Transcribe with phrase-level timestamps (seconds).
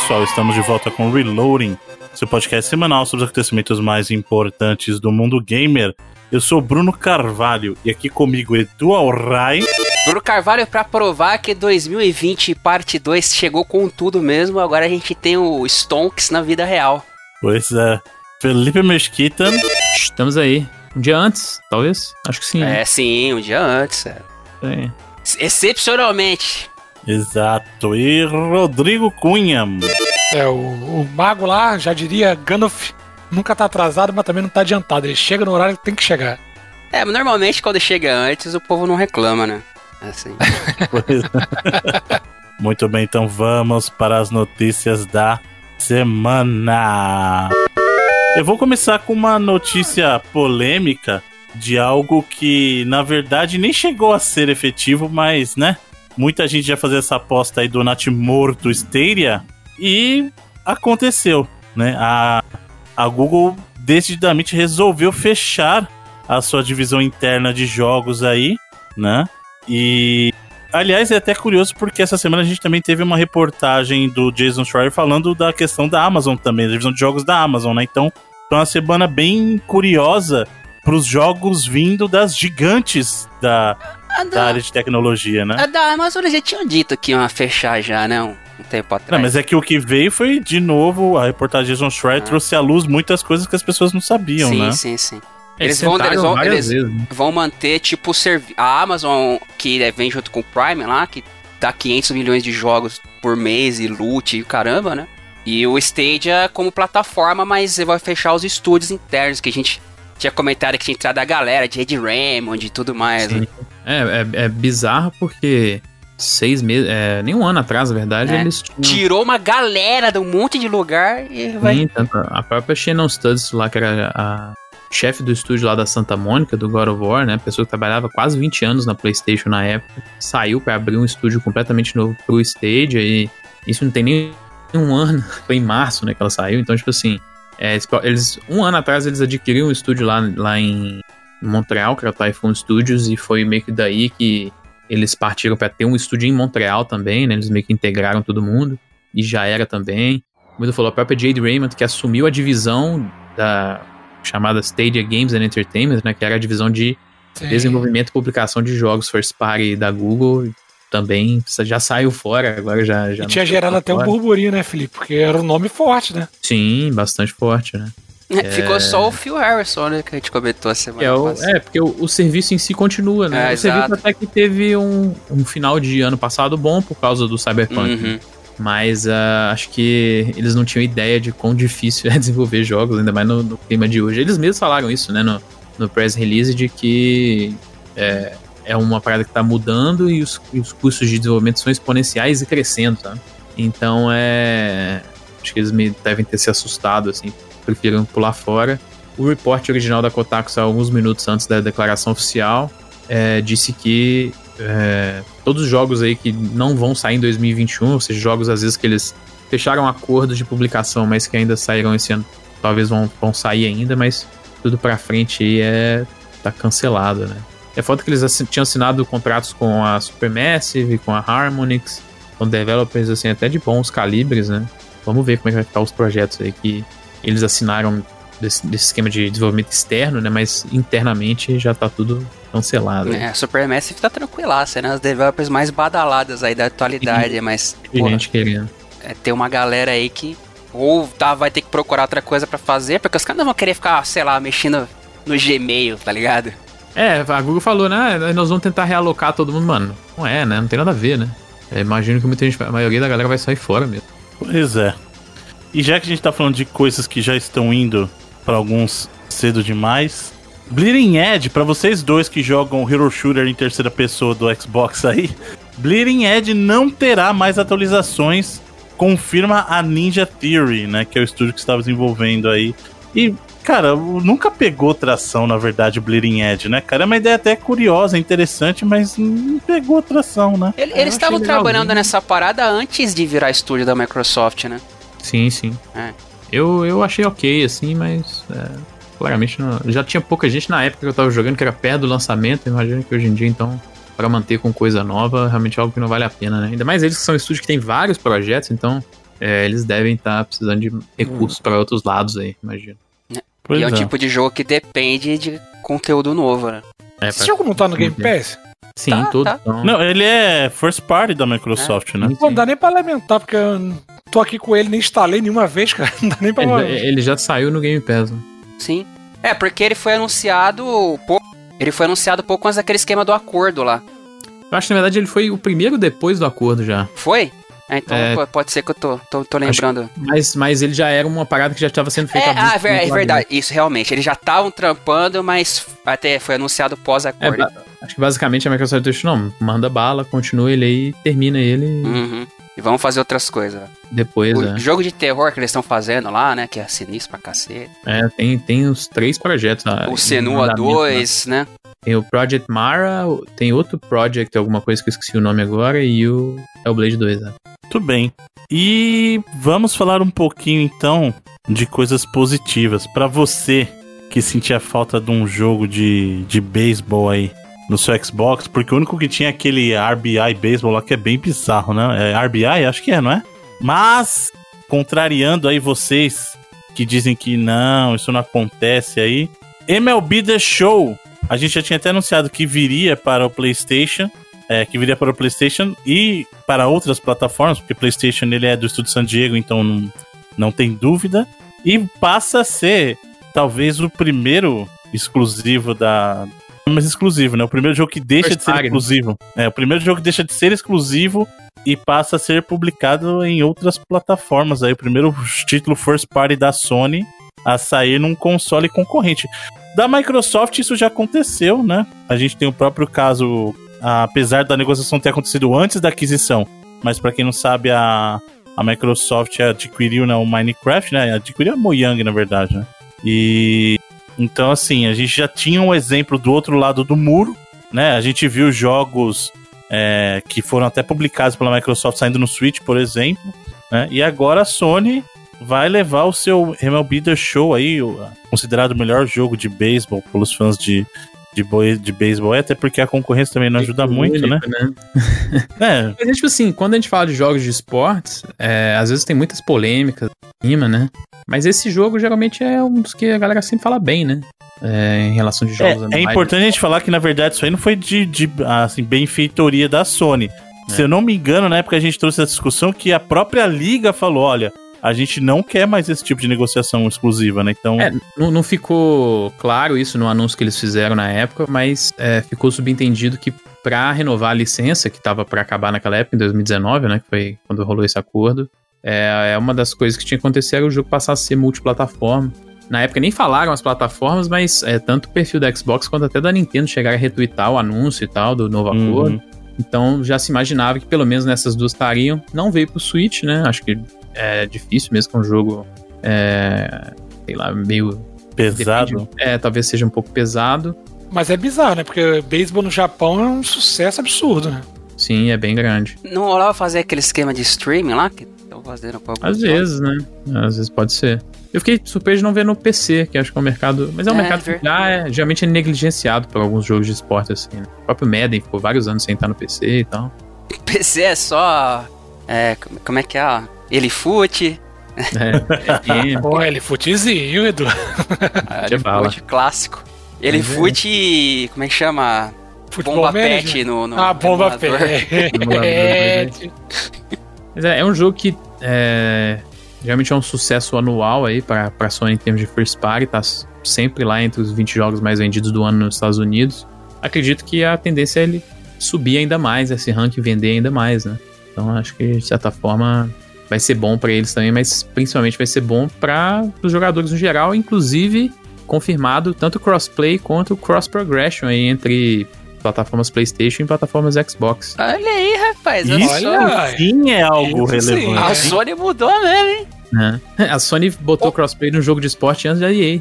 [0.00, 1.76] Pessoal, estamos de volta com Reloading,
[2.14, 5.92] seu podcast semanal sobre os acontecimentos mais importantes do mundo gamer.
[6.30, 9.60] Eu sou Bruno Carvalho e aqui comigo Edu Alray.
[10.06, 15.16] Bruno Carvalho para provar que 2020 parte 2 chegou com tudo mesmo, agora a gente
[15.16, 17.04] tem o Stonks na vida real.
[17.40, 18.00] Pois é.
[18.40, 19.50] Felipe Mesquita.
[19.96, 20.66] Estamos aí.
[20.96, 22.14] Um dia antes, talvez?
[22.26, 22.62] Acho que sim.
[22.62, 24.06] É, sim, um dia antes.
[24.06, 24.22] É.
[24.62, 24.90] É.
[25.40, 26.67] Excepcionalmente.
[27.06, 27.94] Exato.
[27.94, 29.66] E Rodrigo Cunha.
[30.32, 32.90] É, o, o mago lá, já diria, Gandalf
[33.30, 35.06] nunca tá atrasado, mas também não tá adiantado.
[35.06, 36.38] Ele chega no horário que tem que chegar.
[36.92, 39.62] É, mas normalmente quando chega antes, o povo não reclama, né?
[40.00, 40.34] Assim.
[40.90, 42.20] Pois é.
[42.60, 45.38] Muito bem, então vamos para as notícias da
[45.78, 47.48] semana.
[48.36, 51.22] Eu vou começar com uma notícia polêmica
[51.54, 55.76] de algo que, na verdade, nem chegou a ser efetivo, mas, né?
[56.18, 59.40] Muita gente já fazia essa aposta aí do Nat morto Stadia
[59.78, 60.32] e
[60.64, 61.94] aconteceu, né?
[61.96, 62.42] A,
[62.96, 65.88] a Google decididamente resolveu fechar
[66.28, 68.56] a sua divisão interna de jogos aí,
[68.96, 69.26] né?
[69.68, 70.34] E
[70.72, 74.64] aliás, é até curioso porque essa semana a gente também teve uma reportagem do Jason
[74.64, 77.84] Schreier falando da questão da Amazon também, da divisão de jogos da Amazon, né?
[77.84, 78.12] Então,
[78.48, 80.48] foi uma semana bem curiosa
[80.82, 83.76] para os jogos vindo das gigantes da,
[84.24, 85.56] da da, área de tecnologia, né?
[85.58, 88.22] a da Amazon eles já tinham dito que iam fechar já, né?
[88.22, 89.10] Um, um tempo atrás.
[89.12, 92.22] Não, mas é que o que veio foi, de novo, a reportagem de Jason Schreier
[92.22, 92.24] Ah.
[92.24, 94.72] trouxe à luz muitas coisas que as pessoas não sabiam, sim, né?
[94.72, 95.20] sim, sim.
[95.60, 97.06] Eles Eles vão- eles vão- eles- vezes, né?
[97.10, 98.12] Vão manter, tipo,
[98.56, 101.24] a Amazon, que é- vem junto com o Prime lá, que
[101.60, 105.08] dá 500 milhões de jogos por mês e loot e caramba, né?
[105.44, 109.80] E o Stadia como plataforma, mas vai fechar os estúdios internos, que a gente
[110.18, 113.24] tinha comentado que tinha entrado a galera de Ed Raymond e tudo mais.
[113.30, 113.40] Sim.
[113.40, 113.46] né?
[113.88, 115.80] É, é, é bizarro porque
[116.18, 118.40] seis meses, é, nem um ano atrás, na verdade, É.
[118.40, 118.80] eles tinham.
[118.82, 121.76] Tirou uma galera de um monte de lugar e vai.
[121.76, 121.88] Sim,
[122.30, 124.52] a própria Shannon Studios lá, que era a
[124.90, 127.38] chefe do estúdio lá da Santa Mônica, do God of War, né?
[127.38, 131.40] Pessoa que trabalhava quase 20 anos na PlayStation na época, saiu pra abrir um estúdio
[131.40, 133.30] completamente novo pro Stadia e
[133.66, 134.32] isso não tem nem
[134.74, 136.58] um ano, foi em março, né, que ela saiu.
[136.58, 137.18] Então, tipo assim,
[137.58, 141.00] é, eles, um ano atrás eles adquiriram um estúdio lá, lá em
[141.42, 144.52] Montreal, que era o Typhoon Studios, e foi meio que daí que
[144.90, 147.34] eles partiram pra ter um estúdio em Montreal também, né?
[147.34, 148.78] Eles meio que integraram todo mundo
[149.14, 150.22] e já era também.
[150.54, 153.80] Como ele falou, a própria Jade Raymond, que assumiu a divisão da
[154.22, 156.96] chamada Stadia Games and Entertainment, né, que era a divisão de
[157.34, 157.48] Sim.
[157.48, 160.50] desenvolvimento e publicação de jogos first party da Google,
[160.90, 164.08] também já saiu fora, agora já, já E tinha gerado até um fora.
[164.10, 164.94] burburinho, né, Felipe?
[164.96, 166.26] Porque era um nome forte, né?
[166.42, 167.90] Sim, bastante forte, né?
[168.50, 170.02] Ficou só o Phil Harrison, né?
[170.02, 171.50] Que a gente comentou a semana É, passada.
[171.56, 173.52] é, porque o, o serviço em si continua, né?
[173.52, 173.94] É, o serviço exato.
[173.94, 177.96] até que teve um, um final de ano passado bom por causa do Cyberpunk.
[177.96, 178.08] né?
[178.12, 178.18] Uhum.
[178.58, 183.12] Mas ah, acho que eles não tinham ideia de quão difícil é desenvolver jogos, ainda
[183.12, 184.20] mais no, no clima de hoje.
[184.20, 185.40] Eles mesmos falaram isso, né, no,
[185.78, 187.54] no press release, de que
[187.96, 188.32] é,
[188.64, 192.46] é uma parada que tá mudando e os, os custos de desenvolvimento são exponenciais e
[192.46, 193.20] crescendo, sabe?
[193.56, 195.00] Então é.
[195.42, 197.32] Acho que eles me devem ter se assustado, assim,
[197.68, 198.80] preferiram pular fora.
[199.18, 202.70] O report original da Kotaku alguns minutos antes da declaração oficial.
[203.08, 208.00] é, disse que é, todos os jogos aí que não vão sair em 2021, ou
[208.00, 209.14] seja, jogos às vezes que eles
[209.50, 212.24] fecharam acordos de publicação, mas que ainda saíram esse ano,
[212.60, 214.26] talvez vão, vão sair ainda, mas
[214.62, 216.06] tudo pra frente aí é
[216.42, 217.36] tá cancelado, né?
[217.76, 222.02] É foda que eles assin- tinham assinado contratos com a Supermassive, com a Harmonix,
[222.38, 224.66] com developers assim até de bons calibres, né?
[225.06, 226.84] Vamos ver como é que vai ficar os projetos aí que
[227.22, 228.04] eles assinaram
[228.40, 230.30] desse, desse esquema de desenvolvimento externo, né?
[230.30, 233.12] Mas internamente já tá tudo cancelado.
[233.14, 234.92] É, a Supermassive tá tranquilaça, né?
[234.92, 238.68] As developers mais badaladas aí da atualidade, mas Tem porra, gente querendo.
[239.02, 240.36] é, tem uma galera aí que
[240.72, 243.54] ou tá, vai ter que procurar outra coisa pra fazer, porque os caras não vão
[243.54, 244.86] querer ficar, sei lá, mexendo
[245.24, 246.52] no Gmail, tá ligado?
[246.94, 248.18] É, a Google falou, né?
[248.34, 249.96] Nós vamos tentar realocar todo mundo, mano.
[250.16, 250.60] Não é, né?
[250.60, 251.28] Não tem nada a ver, né?
[251.70, 254.06] Eu imagino que muita gente, a maioria da galera vai sair fora mesmo.
[254.38, 254.94] Pois é.
[255.72, 258.08] E já que a gente tá falando de coisas que já estão indo
[258.44, 260.32] pra alguns cedo demais,
[260.70, 265.30] Bleeding Edge, pra vocês dois que jogam Hero Shooter em terceira pessoa do Xbox aí,
[265.78, 268.60] Bleeding Edge não terá mais atualizações,
[268.96, 272.74] confirma a Ninja Theory, né, que é o estúdio que estava desenvolvendo aí.
[273.14, 277.04] E, cara, nunca pegou tração, na verdade, o Bleeding Edge, né, cara?
[277.04, 280.74] É uma ideia até curiosa, interessante, mas não pegou tração, né?
[280.76, 284.80] Eles estavam trabalhando nessa parada antes de virar estúdio da Microsoft, né?
[285.28, 285.78] Sim, sim.
[285.94, 286.12] É.
[286.50, 288.44] Eu, eu achei ok, assim, mas.
[288.50, 288.70] é,
[289.18, 289.78] claramente não.
[289.86, 292.66] Já tinha pouca gente na época que eu tava jogando, que era perto do lançamento.
[292.68, 293.80] Imagino que hoje em dia, então.
[294.16, 296.68] pra manter com coisa nova, realmente é algo que não vale a pena, né?
[296.68, 299.02] Ainda mais eles que são estúdios que tem vários projetos, então
[299.40, 302.96] é, eles devem estar precisando de recursos pra outros lados aí, imagino.
[303.62, 303.92] Pois e é o é.
[303.92, 306.82] tipo de jogo que depende de conteúdo novo, né?
[307.20, 308.58] É, Esse jogo não tá no Game Pass?
[308.96, 309.60] Sim, Tá, todos tá.
[309.62, 309.84] são.
[309.84, 312.26] Não, ele é first party da Microsoft, né?
[312.28, 313.92] Sim, Pô, não dá nem pra lamentar, porque eu
[314.28, 316.12] tô aqui com ele, nem instalei nenhuma vez, cara.
[316.22, 316.64] Não dá nem pra.
[316.84, 318.30] Ele, ele já saiu no Game Pass.
[318.30, 318.38] né?
[318.78, 319.06] Sim.
[319.42, 320.84] É, porque ele foi anunciado
[321.26, 321.46] pouco.
[321.80, 324.02] Ele foi anunciado pouco antes daquele esquema do acordo lá.
[324.70, 327.08] Eu acho que na verdade ele foi o primeiro depois do acordo já.
[327.14, 327.52] Foi?
[327.90, 328.44] É, então É.
[328.46, 330.10] pode ser que eu tô, tô, tô lembrando.
[330.14, 332.78] Mas, mas ele já era uma parada que já estava sendo feita É, ah, é
[332.78, 333.46] ver- é lá verdade.
[333.48, 334.12] Isso, realmente.
[334.12, 337.56] Eles já estavam trampando, mas até foi anunciado É, pós-acordo.
[337.56, 337.72] ba-
[338.02, 342.04] acho que basicamente a Microsoft deixou, não, manda bala, continua ele aí, termina ele e
[342.06, 342.46] Uhum.
[342.78, 343.82] E vamos fazer outras coisas.
[344.08, 344.78] depois, O é.
[344.78, 346.68] jogo de terror que eles estão fazendo lá, né?
[346.68, 347.90] Que é sinistro pra cacete.
[348.06, 349.84] É, tem, tem os três projetos.
[349.84, 351.66] ah, o Senua andamento, 2, né?
[352.04, 353.24] Tem o Project Mara,
[353.56, 357.40] tem outro Project, alguma coisa que eu esqueci o nome agora, e o Hellblade 2,
[357.40, 357.52] né?
[357.84, 358.32] Muito bem.
[358.70, 361.34] E vamos falar um pouquinho então
[361.68, 363.08] de coisas positivas.
[363.08, 363.88] Pra você
[364.30, 367.50] que sentia falta de um jogo de, de beisebol aí
[367.88, 371.38] no seu Xbox, porque o único que tinha aquele RBI beisebol lá que é bem
[371.38, 372.32] bizarro, né?
[372.32, 372.84] É RBI?
[372.86, 373.42] Acho que é, não é?
[373.80, 374.52] Mas,
[374.88, 376.56] contrariando aí vocês
[376.94, 379.48] que dizem que não, isso não acontece aí,
[379.86, 381.16] MLB The Show.
[381.48, 384.30] A gente já tinha até anunciado que viria para o PlayStation
[384.68, 388.86] é, que viria para o PlayStation e para outras plataformas, porque PlayStation ele é do
[388.86, 390.12] estúdio San Diego, então não,
[390.58, 391.48] não tem dúvida.
[391.84, 393.16] E passa a ser
[393.54, 396.46] talvez o primeiro exclusivo da.
[396.88, 397.64] Mas exclusivo, né?
[397.64, 399.38] O primeiro jogo que deixa First de ser exclusivo.
[399.56, 401.46] É, o primeiro jogo que deixa de ser exclusivo
[401.86, 404.82] e passa a ser publicado em outras plataformas.
[404.82, 405.34] Aí, o primeiro
[405.66, 407.26] título first party da Sony
[407.64, 409.48] a sair num console concorrente.
[409.96, 412.06] Da Microsoft, isso já aconteceu, né?
[412.28, 416.66] A gente tem o próprio caso apesar da negociação ter acontecido antes da aquisição,
[417.02, 418.40] mas pra quem não sabe, a,
[418.76, 421.34] a Microsoft adquiriu né, o Minecraft, né?
[421.34, 422.86] Adquiriu a Mojang, na verdade, né?
[423.24, 423.98] E
[424.38, 427.56] então, assim, a gente já tinha um exemplo do outro lado do muro,
[427.92, 428.12] né?
[428.12, 429.52] A gente viu jogos
[429.90, 433.52] é, que foram até publicados pela Microsoft saindo no Switch, por exemplo,
[433.90, 434.06] né?
[434.10, 435.24] E agora a Sony
[435.60, 437.98] vai levar o seu MLB The Show aí,
[438.48, 441.04] considerado o melhor jogo de beisebol pelos fãs de,
[441.58, 444.60] de, boi, de beisebol, é até porque a concorrência também não ajuda muito, né?
[445.80, 449.10] É, Mas, é, tipo assim, quando a gente fala de jogos de esportes, é, às
[449.10, 450.30] vezes tem muitas polêmicas
[450.62, 451.08] em cima, né?
[451.48, 454.40] Mas esse jogo geralmente é um dos que a galera sempre fala bem, né?
[454.82, 456.24] É, em relação de é, jogos é anuais.
[456.24, 459.88] importante a gente falar que, na verdade, isso aí não foi de, de assim, benfeitoria
[459.88, 460.50] da Sony.
[460.88, 463.66] Se eu não me engano, na época a gente trouxe essa discussão que a própria
[463.66, 464.72] liga falou, olha,
[465.02, 467.74] a gente não quer mais esse tipo de negociação exclusiva, né?
[467.78, 472.12] Então, É, não, não ficou claro isso no anúncio que eles fizeram na época, mas
[472.18, 473.52] é, ficou subentendido que
[473.82, 477.18] pra renovar a licença, que tava pra acabar naquela época, em 2019, né?
[477.20, 478.68] Que foi quando rolou esse acordo,
[479.02, 481.56] é, é uma das coisas que tinha que acontecer era o jogo passar a ser
[481.56, 482.52] multiplataforma.
[482.90, 486.40] Na época nem falaram as plataformas, mas é, tanto o perfil da Xbox quanto até
[486.40, 489.10] da Nintendo chegaram a retweetar o anúncio e tal do novo Uhum.
[489.10, 489.42] acordo.
[489.78, 492.42] Então já se imaginava que pelo menos nessas duas estariam.
[492.52, 493.62] Não veio pro Switch, né?
[493.66, 493.96] Acho que
[494.34, 495.86] é difícil mesmo com um jogo,
[496.22, 497.12] é,
[497.46, 498.20] sei lá, meio
[498.54, 499.10] pesado.
[499.12, 500.96] Depende- É, talvez seja um pouco pesado.
[501.30, 502.04] Mas é bizarro, né?
[502.04, 504.80] Porque beisebol no Japão é um sucesso absurdo, né?
[505.16, 506.16] Sim, é bem grande.
[506.24, 508.30] Não rolava fazer aquele esquema de streaming lá?
[508.30, 510.16] Que estão fazendo com Às vezes, né?
[510.64, 511.42] Às vezes pode ser.
[511.72, 514.10] Eu fiquei surpreso de não ver no PC, que acho que é um mercado.
[514.14, 517.12] Mas é um É, mercado que já é, geralmente é negligenciado por alguns jogos de
[517.12, 517.68] esporte, assim.
[517.76, 517.82] Né?
[518.02, 520.32] O próprio Madden ficou vários anos sem estar no PC e tal.
[520.86, 522.06] PC é só.
[522.46, 523.62] É, como- como é que é?
[523.90, 524.80] Ele fute,
[525.16, 526.38] É, game.
[526.42, 527.84] Pô, ele futezinho, Edu.
[528.86, 529.24] ele bala.
[529.24, 530.04] fute clássico.
[530.40, 530.74] Ele Mas é.
[530.74, 531.70] fute.
[531.72, 532.52] Como é que chama?
[532.90, 533.62] Futebol Bomba Manager.
[533.64, 535.28] pet no, no Ah, bomba pet.
[537.74, 539.58] Mas é, é um jogo que é,
[540.02, 543.40] geralmente é um sucesso anual aí pra, pra Sony em termos de first party, tá
[543.84, 546.86] sempre lá entre os 20 jogos mais vendidos do ano nos Estados Unidos.
[547.22, 548.62] Acredito que a tendência é ele
[548.98, 551.36] subir ainda mais, esse ranking vender ainda mais, né?
[551.72, 553.28] Então acho que de certa forma
[553.68, 557.36] vai ser bom pra eles também, mas principalmente vai ser bom para os jogadores no
[557.36, 558.52] geral, inclusive
[558.86, 562.46] confirmado tanto crossplay quanto cross progression aí entre
[562.82, 564.96] plataformas PlayStation e plataformas Xbox.
[564.98, 566.10] Olha aí, rapaz.
[566.10, 568.14] a Isso sim é algo Isso sim.
[568.14, 568.50] relevante.
[568.50, 568.54] A?
[568.54, 569.86] Sony mudou mesmo, hein?
[570.12, 570.40] né?
[570.70, 573.20] A Sony botou crossplay no jogo de esporte antes da EA,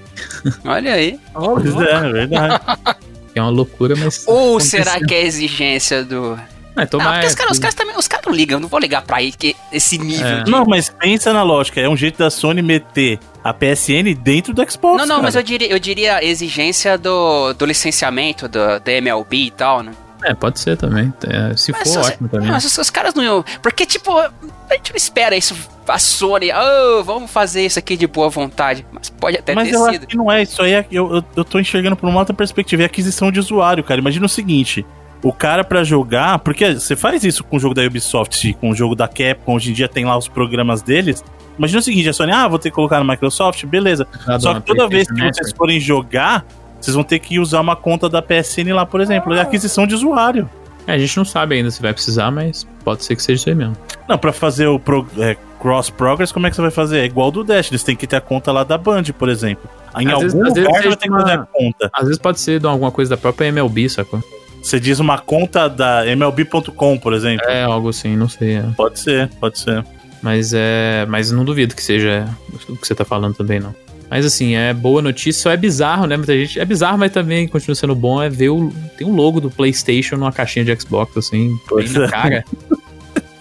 [0.63, 1.19] Olha aí.
[1.33, 2.63] Pois é, é verdade.
[3.35, 4.23] é uma loucura, mas...
[4.27, 6.39] Ou será que é exigência do.
[6.77, 7.95] É, Não, porque os caras os caras também.
[7.97, 10.43] Os caras não ligam, eu não vou ligar pra aí que esse nível É.
[10.43, 10.51] de.
[10.51, 14.71] Não, mas pensa na lógica, é um jeito da Sony meter a PSN dentro do
[14.71, 14.97] Xbox.
[14.97, 15.21] Não, não, cara.
[15.23, 19.91] mas eu diria, eu diria exigência do, do licenciamento do, da MLB e tal, né?
[20.23, 21.13] É, pode ser também.
[21.27, 22.49] É, se Mas for, ótimo também.
[22.49, 23.45] Mas os, os caras não iam.
[23.61, 24.31] Porque, tipo, a
[24.73, 25.55] gente não espera isso.
[25.87, 28.83] A Sony, oh, vamos fazer isso aqui de boa vontade.
[28.91, 30.07] Mas pode até Mas ter eu acho sido.
[30.07, 30.73] que não é isso aí.
[30.73, 32.81] é- Eu, eu, eu tô enxergando por uma outra perspectiva.
[32.81, 34.01] É aquisição de usuário, cara.
[34.01, 34.83] Imagina o seguinte:
[35.23, 36.39] o cara pra jogar.
[36.39, 39.55] Porque você faz isso com o jogo da Ubisoft, com o jogo da Capcom.
[39.55, 41.23] Hoje em dia tem lá os programas deles.
[41.57, 44.07] Imagina o seguinte: a Sony, ah, vou ter que colocar no Microsoft, beleza.
[44.39, 46.45] Só que toda vez que PlayStation vocês forem jogar,
[46.79, 49.33] vocês vão ter que usar uma conta da PSN lá, por exemplo.
[49.33, 50.49] É aquisição de usuário.
[50.85, 53.49] É, a gente não sabe ainda se vai precisar, mas pode ser que seja isso
[53.49, 53.75] aí mesmo.
[54.07, 56.99] Não, pra fazer o pro- é, cross progress, como é que você vai fazer?
[56.99, 59.69] É igual do Dash, eles têm que ter a conta lá da Band, por exemplo.
[59.99, 61.89] Em Às algum vezes- vezes lugar vai ter que uma- fazer a conta.
[61.91, 64.23] Às vezes pode ser de alguma coisa da própria MLB, sacou?
[64.67, 67.45] Você diz uma conta da MLB.com, por exemplo.
[67.47, 68.55] É, algo assim, não sei.
[68.57, 68.65] é.
[68.75, 69.85] Pode ser, pode ser.
[70.21, 71.05] Mas é.
[71.07, 72.27] Mas não duvido que seja
[72.67, 73.73] o que você tá falando também, não.
[74.09, 76.17] Mas assim, é boa notícia, só é bizarro, né?
[76.17, 76.59] Muita gente.
[76.59, 78.21] É bizarro, mas também continua sendo bom.
[78.21, 78.69] É ver o.
[78.97, 82.07] Tem um logo do PlayStation numa caixinha de Xbox, assim, bem Pois na é.
[82.09, 82.45] cara.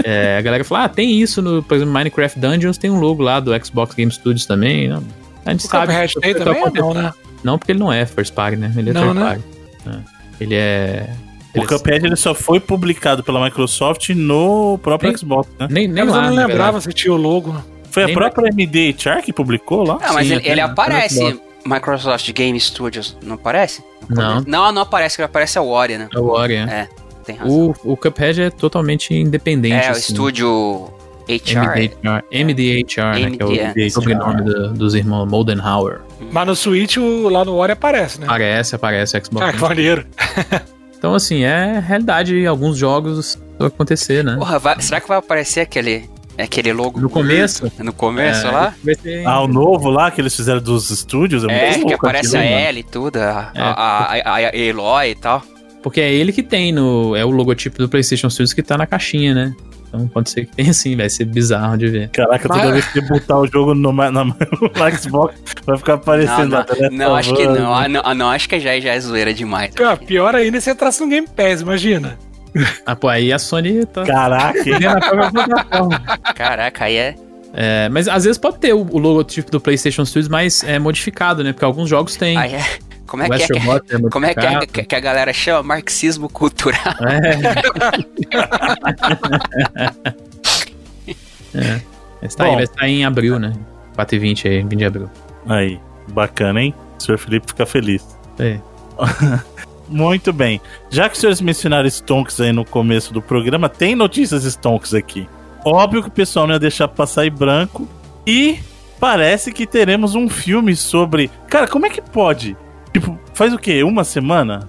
[0.04, 3.25] É, a galera fala, ah, tem isso no, por exemplo, Minecraft Dungeons, tem um logo
[3.25, 4.87] lá do Xbox Game Studios também.
[4.87, 5.02] Não,
[5.45, 5.92] a gente O sabe.
[5.92, 7.12] Cuphead que tem também não, né?
[7.42, 8.73] Não, porque ele não é first party, né?
[8.76, 9.25] Ele é Não, third né?
[9.25, 9.45] party.
[10.12, 10.15] É.
[10.40, 11.08] Ele é.
[11.54, 15.66] O ele é- Cuphead ele só foi publicado pela Microsoft no próprio Nem- Xbox, né?
[15.70, 17.54] Nem, nem Mas lá, eu não lembrava se tinha o logo.
[17.90, 19.98] Foi a Nem própria MDHR que publicou lá?
[20.00, 21.40] Não, mas Sim, ele, ele até no aparece.
[21.64, 23.82] Microsoft Game Studios, não aparece?
[24.08, 24.42] Não.
[24.46, 26.08] Não, não aparece, que aparece é o Ori, né?
[26.14, 26.58] É o Ori, é.
[26.62, 26.88] É,
[27.24, 27.74] tem razão.
[27.82, 29.74] O, o Cuphead é totalmente independente.
[29.86, 30.12] é, o assim.
[30.12, 30.95] estúdio HR.
[31.28, 33.42] MDHR, MDHR, né, que
[33.83, 36.00] é o sobrenome do- dos irmãos Moldenhauer.
[36.30, 38.26] Mas no Switch, o- lá no Ori aparece, né?
[38.26, 39.47] Aparece, aparece Xbox.
[39.47, 40.06] Ah, que maneiro.
[40.99, 44.35] Então, assim, é realidade alguns jogos acontecer, né?
[44.38, 46.99] Porra, vai- será que vai aparecer aquele, aquele logo?
[46.99, 47.71] No começo?
[47.78, 48.75] No começo É, lá?
[49.26, 51.45] Ah, o novo lá que eles fizeram dos estúdios?
[51.45, 52.42] É, É, muito que aparece a.
[52.45, 53.61] Ellie e tudo, a, É.
[53.61, 55.42] a, a, a- a Eloy e tal.
[55.83, 57.14] Porque é ele que tem no.
[57.14, 59.54] É o logotipo do PlayStation Studios que tá na caixinha, né?
[59.88, 62.08] Então pode ser que tenha sim, vai ser bizarro de ver.
[62.10, 64.34] Caraca, toda Mas- vez que botar o jogo no, na, no
[64.98, 66.64] Xbox, vai ficar Não, aparecendo não, lá.
[66.64, 67.74] tá não, acho que não.
[67.74, 69.74] Ah, não, ah, não, acho que já, já é zoeira demais.
[69.74, 72.18] Pior, pior ainda é você traça um Game Pass, imagina.
[72.86, 74.04] Ah, pô, aí a Sony tá.
[74.04, 74.58] Caraca.
[76.34, 77.14] Caraca, aí é.
[77.58, 81.42] É, mas às vezes pode ter o, o logotipo do PlayStation Studios mais é, modificado,
[81.42, 81.52] né?
[81.52, 82.36] Porque alguns jogos tem.
[82.36, 82.64] Aí é.
[83.06, 83.46] Como é que é?
[83.46, 85.62] que- Astrobot é Como é que, é que, que a galera chama?
[85.62, 86.80] Marxismo cultural.
[87.00, 87.18] É.
[91.54, 91.80] é.
[92.22, 93.52] Esse tá aí, vai sair em abril, né?
[93.94, 95.10] 4 e 20 aí, 20 de abril.
[95.46, 96.75] Aí, bacana, hein?
[96.98, 98.04] O senhor Felipe fica feliz.
[98.38, 98.58] É.
[99.88, 100.60] Muito bem.
[100.90, 105.28] Já que os senhores mencionaram Stonks aí no começo do programa, tem notícias Stonks aqui.
[105.64, 107.88] Óbvio que o pessoal não ia deixar passar em branco.
[108.26, 108.58] E
[108.98, 111.30] parece que teremos um filme sobre.
[111.48, 112.56] Cara, como é que pode?
[112.98, 113.82] Tipo, faz o quê?
[113.82, 114.68] Uma semana?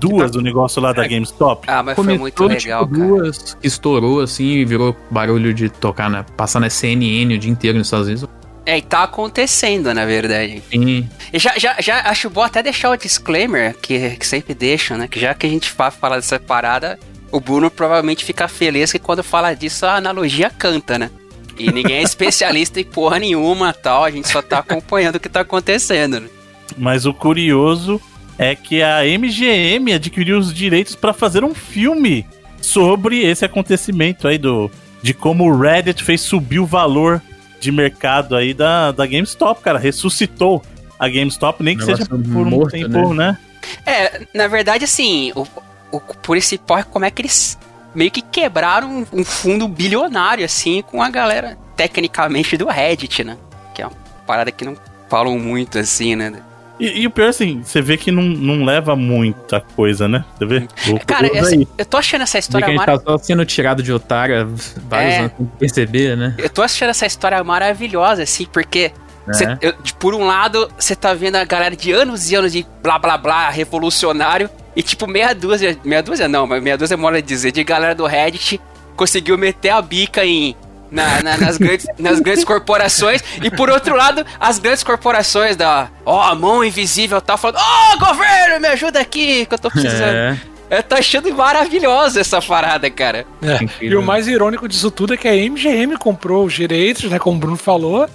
[0.00, 1.64] Duas do negócio lá da GameStop?
[1.68, 3.08] Ah, mas foi muito legal, tipo, cara.
[3.08, 6.24] duas que estourou assim e virou barulho de tocar na.
[6.24, 8.28] passar na CNN o dia inteiro nos Estados Unidos.
[8.66, 10.62] É, e tá acontecendo, na verdade.
[10.70, 11.08] Sim.
[11.32, 15.06] E já, já, já acho bom até deixar o disclaimer, que, que sempre deixam, né?
[15.08, 16.98] Que já que a gente fa- fala dessa parada,
[17.30, 21.10] o Bruno provavelmente fica feliz que quando fala disso a analogia canta, né?
[21.58, 25.28] E ninguém é especialista em porra nenhuma tal, a gente só tá acompanhando o que
[25.28, 26.28] tá acontecendo, né?
[26.76, 28.00] Mas o curioso
[28.38, 32.26] é que a MGM adquiriu os direitos para fazer um filme
[32.60, 34.70] sobre esse acontecimento aí do
[35.02, 37.22] de como o Reddit fez subir o valor
[37.60, 40.62] de mercado aí da, da GameStop, cara, ressuscitou
[40.98, 43.38] a GameStop, nem que seja por um morto, tempo, né?
[43.86, 45.46] É, na verdade, assim, o,
[45.92, 47.58] o principal é como é que eles
[47.94, 53.36] meio que quebraram um, um fundo bilionário, assim, com a galera, tecnicamente, do Reddit, né?
[53.74, 53.96] Que é uma
[54.26, 54.76] parada que não
[55.08, 56.42] falam muito, assim, né?
[56.80, 60.24] E, e o pior assim, você vê que não, não leva muita coisa, né?
[60.38, 60.68] Você vê?
[61.06, 61.68] Cara, essa- é isso.
[61.76, 63.04] eu tô achando essa história que a gente maravilhosa.
[63.04, 64.44] tá só sendo tirado de otário há
[64.88, 65.18] vários É.
[65.18, 66.34] anos sem perceber, né?
[66.38, 68.92] Eu tô achando essa história maravilhosa, assim, porque.
[69.28, 69.32] É.
[69.34, 72.52] cê- eu- de- por um lado, você tá vendo a galera de anos e anos
[72.52, 76.94] de blá blá blá, revolucionário, e tipo, meia dúzia, meia dúzia não, mas meia dúzia
[76.94, 78.60] é mola de dizer, de galera do Reddit
[78.96, 80.56] conseguiu meter a bica em.
[80.90, 85.88] Na- na- nas, grandes, nas grandes corporações, e por outro lado, as grandes corporações da.
[86.04, 90.02] Ó, a mão invisível tá falando: Ó, governo, me ajuda aqui, que eu tô precisando.
[90.14, 90.38] É.
[90.70, 93.24] Eu tô achando maravilhosa essa parada, cara.
[93.42, 93.58] É.
[93.80, 97.18] E o mais irônico disso tudo é que a MGM comprou os direitos, né?
[97.18, 98.06] Como o Bruno falou.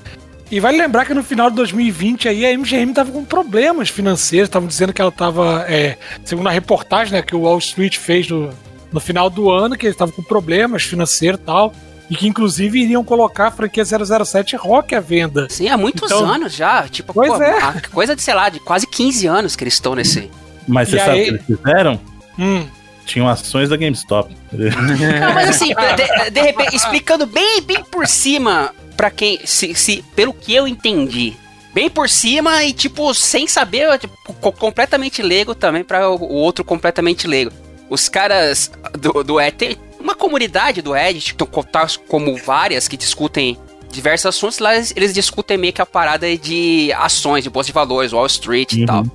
[0.52, 4.50] E vale lembrar que no final de 2020 aí a MGM tava com problemas financeiros.
[4.50, 8.30] Estavam dizendo que ela tava, é, segundo a reportagem né, que o Wall Street fez
[8.30, 8.52] no,
[8.92, 11.74] no final do ano, que eles estavam com problemas financeiros e tal.
[12.14, 15.48] E que inclusive iriam colocar a franquia 007 Rock à venda.
[15.50, 16.88] Sim, há muitos Então- anos já.
[16.88, 17.58] Tipo, Pois pô, é.
[17.58, 20.30] a- coisa de, sei lá, de quase 15 anos que eles estão nesse.
[20.68, 22.00] Mas você E sabe o aí- que eles fizeram?
[22.38, 22.68] Hum,
[23.06, 24.32] tinham ações da GameStop.
[24.54, 29.40] Não, mas assim, de, de repente, explicando bem, bem por cima, pra quem.
[29.44, 31.34] Se, se, pelo que eu entendi.
[31.74, 34.16] Bem por cima e, tipo, sem saber, tipo,
[34.54, 37.52] completamente leigo também para o, outro completamente leigo.
[37.90, 41.36] Os caras do, do tem uma comunidade do Reddit,
[42.08, 43.58] como várias, que discutem
[43.90, 44.60] diversos assuntos.
[44.60, 48.74] Lá eles, discutem meio que a parada de ações, de bolsa de valores, Wall Street
[48.74, 48.80] uhum.
[48.80, 49.06] e tal.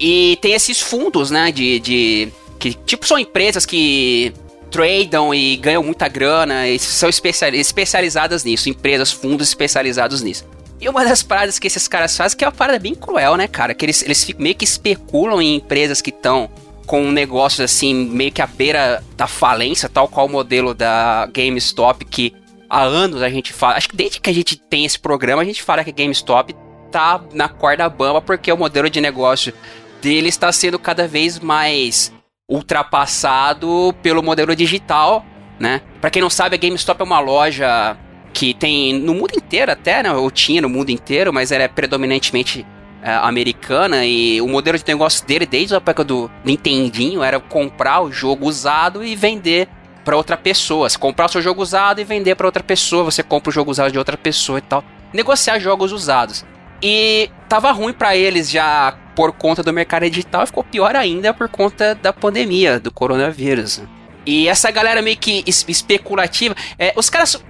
[0.00, 4.32] E tem esses fundos, né, de, de que tipo são empresas que
[4.70, 10.44] tradam e ganham muita grana e são especializadas nisso, empresas, fundos especializados nisso.
[10.80, 13.46] E uma das paradas que esses caras fazem, que é uma parada bem cruel, né,
[13.46, 13.74] cara?
[13.74, 16.48] Que eles, eles meio que especulam em empresas que estão
[16.90, 22.04] com negócios assim, meio que à beira da falência, tal qual o modelo da GameStop,
[22.04, 22.34] que
[22.68, 23.76] há anos a gente fala.
[23.76, 26.52] Acho que desde que a gente tem esse programa, a gente fala que a GameStop
[26.90, 29.54] tá na corda bamba, porque o modelo de negócio
[30.02, 32.12] dele está sendo cada vez mais
[32.50, 35.24] ultrapassado pelo modelo digital,
[35.60, 35.82] né?
[36.00, 37.96] Para quem não sabe, a GameStop é uma loja
[38.32, 40.12] que tem no mundo inteiro até, né?
[40.12, 42.66] Ou tinha no mundo inteiro, mas ela é predominantemente
[43.02, 48.12] americana e o modelo de negócio dele desde a época do Nintendinho era comprar o
[48.12, 49.68] jogo usado e vender
[50.04, 50.88] para outra pessoa.
[50.88, 53.70] Você comprar o seu jogo usado e vender para outra pessoa, você compra o jogo
[53.70, 54.84] usado de outra pessoa e tal.
[55.12, 56.44] Negociar jogos usados.
[56.82, 61.48] E tava ruim para eles já por conta do mercado digital, ficou pior ainda por
[61.48, 63.82] conta da pandemia, do coronavírus.
[64.24, 67.42] E essa galera meio que especulativa, é, os caras,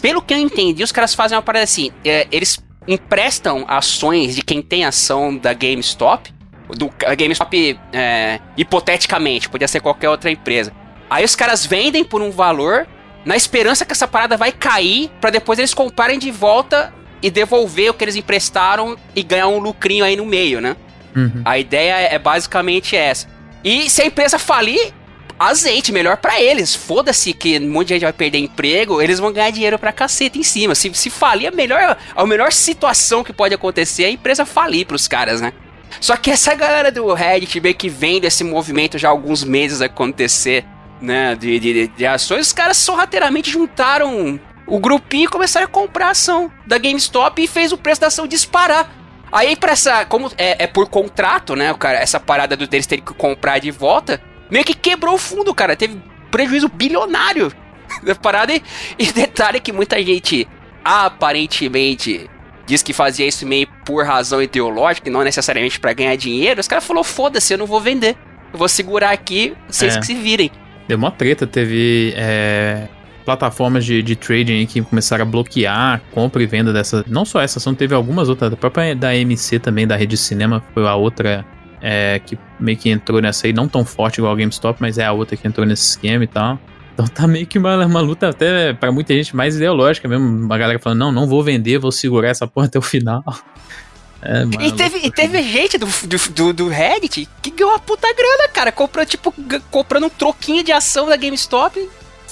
[0.00, 4.42] pelo que eu entendi, os caras fazem uma parada assim: é, eles emprestam ações de
[4.42, 6.32] quem tem ação da GameStop,
[6.68, 10.72] do a GameStop é, hipoteticamente, podia ser qualquer outra empresa.
[11.08, 12.86] Aí os caras vendem por um valor,
[13.24, 16.92] na esperança que essa parada vai cair, para depois eles comprarem de volta
[17.22, 20.76] e devolver o que eles emprestaram e ganhar um lucrinho aí no meio, né?
[21.16, 21.42] Uhum.
[21.44, 23.28] A ideia é basicamente essa.
[23.62, 24.92] E se a empresa falir,
[25.38, 26.74] azeite, melhor para eles.
[26.74, 30.38] Foda-se que um monte de gente vai perder emprego, eles vão ganhar dinheiro pra caceta
[30.38, 30.74] em cima.
[30.74, 34.86] Se, se falir, a melhor, a melhor situação que pode acontecer é a empresa falir
[34.86, 35.52] pros caras, né?
[36.00, 39.80] Só que essa galera do Reddit meio que vendo esse movimento já há alguns meses
[39.80, 40.64] acontecer,
[41.00, 41.34] né?
[41.34, 46.78] De, de, de ações, os caras sorrateiramente juntaram o grupinho começaram a comprar ação da
[46.78, 48.90] GameStop e fez o preço da ação disparar.
[49.30, 50.04] Aí, pra essa.
[50.04, 51.74] Como é, é por contrato, né?
[51.74, 55.54] Cara, essa parada do deles terem que comprar de volta, meio que quebrou o fundo,
[55.54, 55.76] cara.
[55.76, 57.52] Teve prejuízo bilionário
[58.02, 58.54] da parada.
[58.54, 58.62] E,
[58.98, 60.48] e detalhe que muita gente
[60.84, 62.28] aparentemente
[62.66, 66.60] diz que fazia isso meio por razão ideológica e não necessariamente para ganhar dinheiro.
[66.60, 68.16] Os caras falou: foda-se, eu não vou vender.
[68.52, 70.00] Eu vou segurar aqui, vocês é.
[70.00, 70.50] que se virem.
[70.86, 72.86] Deu uma treta, teve é,
[73.24, 77.04] plataformas de, de trading que começaram a bloquear compra e venda dessa.
[77.08, 78.52] Não só essa ação, teve algumas outras.
[78.52, 81.44] A própria da MC também, da rede cinema, foi a outra
[81.86, 85.04] é, que meio que entrou nessa aí, não tão forte igual a GameStop, mas é
[85.04, 86.58] a outra que entrou nesse esquema e tal.
[86.94, 90.24] Então tá meio que uma, uma luta até para muita gente mais ideológica mesmo.
[90.24, 93.22] Uma galera falando, não, não vou vender, vou segurar essa porra até o final.
[94.26, 98.08] É, e, teve, e teve gente do, do, do, do, Reddit que ganhou uma puta
[98.14, 98.72] grana, cara.
[98.72, 99.34] Comprou, tipo,
[99.70, 101.78] comprando um troquinho de ação da GameStop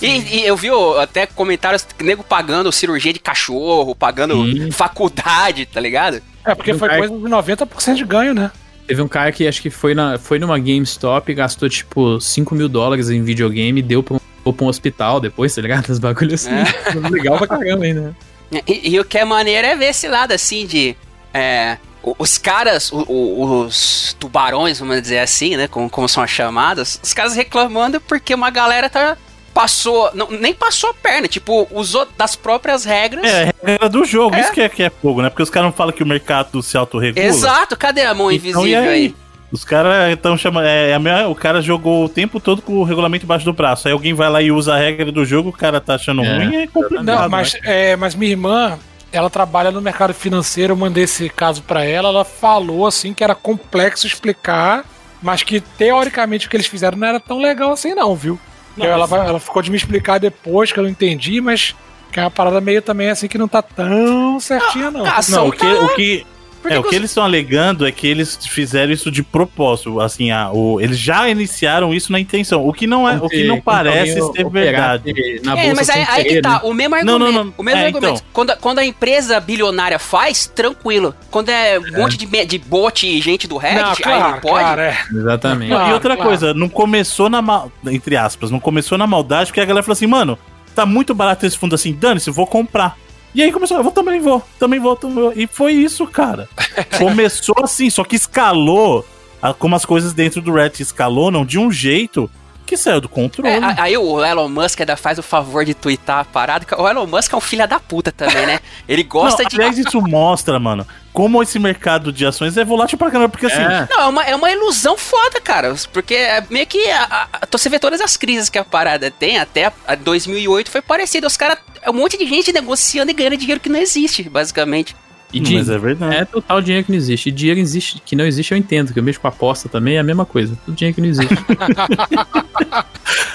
[0.00, 4.70] e, e, eu vi até comentários nego pagando cirurgia de cachorro, pagando Sim.
[4.70, 6.22] faculdade, tá ligado?
[6.46, 8.50] É, porque foi coisa de 90% de ganho, né?
[8.86, 12.68] Teve um cara que acho que foi, na, foi numa GameStop gastou tipo 5 mil
[12.68, 15.88] dólares em videogame e deu pra um, pra um hospital depois, tá ligado?
[15.88, 16.50] Os bagulhos assim.
[16.50, 17.08] É.
[17.08, 18.16] Legal pra caramba ainda.
[18.66, 20.96] E, e, o que é maneiro é ver esse lado assim de.
[21.32, 21.78] É,
[22.18, 25.68] os caras, os, os tubarões, vamos dizer assim, né?
[25.68, 29.16] Como, como são as chamadas, os caras reclamando porque uma galera tá
[29.52, 30.10] passou.
[30.14, 33.24] Não, nem passou a perna, tipo, usou das próprias regras.
[33.24, 34.40] É, regra do jogo, é.
[34.40, 35.30] isso que é, que é fogo, né?
[35.30, 37.24] Porque os caras não falam que o mercado se autorregula.
[37.24, 38.88] Exato, cadê a mão então, invisível aí?
[38.88, 39.14] aí?
[39.52, 40.64] Os caras estão chamando.
[40.64, 43.86] É, é o cara jogou o tempo todo com o regulamento embaixo do braço.
[43.86, 46.36] Aí alguém vai lá e usa a regra do jogo, o cara tá achando é,
[46.36, 47.04] ruim, é complicado.
[47.04, 47.60] Não, mas, né?
[47.64, 48.78] é, mas minha irmã,
[49.12, 53.22] ela trabalha no mercado financeiro, eu mandei esse caso para ela, ela falou assim que
[53.22, 54.86] era complexo explicar,
[55.20, 58.40] mas que teoricamente o que eles fizeram não era tão legal assim, não, viu?
[58.78, 61.74] Ela, ela ficou de me explicar depois que eu não entendi, mas
[62.10, 65.04] que é uma parada meio também assim que não tá tão certinha, não.
[65.04, 65.80] Ah, não, o que, tá...
[65.80, 66.26] o que
[66.64, 70.50] é, o que eles estão alegando é que eles fizeram isso de propósito, assim, a,
[70.52, 74.20] o, eles já iniciaram isso na intenção, o que não é, o que não parece
[74.32, 75.12] ser verdade.
[75.56, 77.54] é, mas aí, aí, que tá, o mesmo argumento, não, não, não.
[77.56, 78.14] o mesmo é, argumento.
[78.14, 78.26] Então.
[78.32, 81.14] Quando, quando a empresa bilionária faz, tranquilo.
[81.30, 81.90] Quando é um é.
[81.98, 84.64] monte de, de bot e gente do Reddit, não, claro, aí não pode.
[84.64, 84.98] Claro, é.
[85.10, 85.70] Exatamente.
[85.70, 87.42] Claro, e outra coisa, não começou na
[87.86, 90.38] entre aspas, não começou na maldade, porque a galera falou assim, mano,
[90.74, 92.96] tá muito barato esse fundo assim, dane-se, vou comprar.
[93.34, 95.32] E aí começou, eu vou, também vou, também vou, também vou.
[95.34, 96.48] E foi isso, cara.
[96.98, 99.06] Começou assim, só que escalou,
[99.58, 102.30] como as coisas dentro do Reddit escalonam de um jeito
[102.72, 103.50] que saiu do controle.
[103.50, 106.64] É, aí o Elon Musk ainda faz o favor de twittar a parada.
[106.78, 108.60] O Elon Musk é um filho da puta também, né?
[108.88, 109.56] Ele gosta Não, de.
[109.56, 113.28] Aliás, isso mostra, mano, como esse mercado de ações é volátil pra caramba.
[113.28, 113.86] Porque assim, É.
[113.90, 115.74] Não, é uma, é uma ilusão foda, cara.
[115.92, 116.90] Porque é meio que.
[116.90, 120.70] A, a, você vê todas as crises que a parada tem, até a, a 2008
[120.70, 121.26] foi parecido.
[121.26, 121.58] Os caras.
[121.82, 124.96] É um monte de gente negociando e ganhando dinheiro que não existe, basicamente.
[125.32, 126.14] E mas é verdade.
[126.16, 127.28] é total dinheiro que não existe.
[127.28, 129.98] E dinheiro existe, que não existe, eu entendo, que eu mexo com aposta também é
[129.98, 130.56] a mesma coisa.
[130.64, 131.34] Tudo dinheiro que não existe.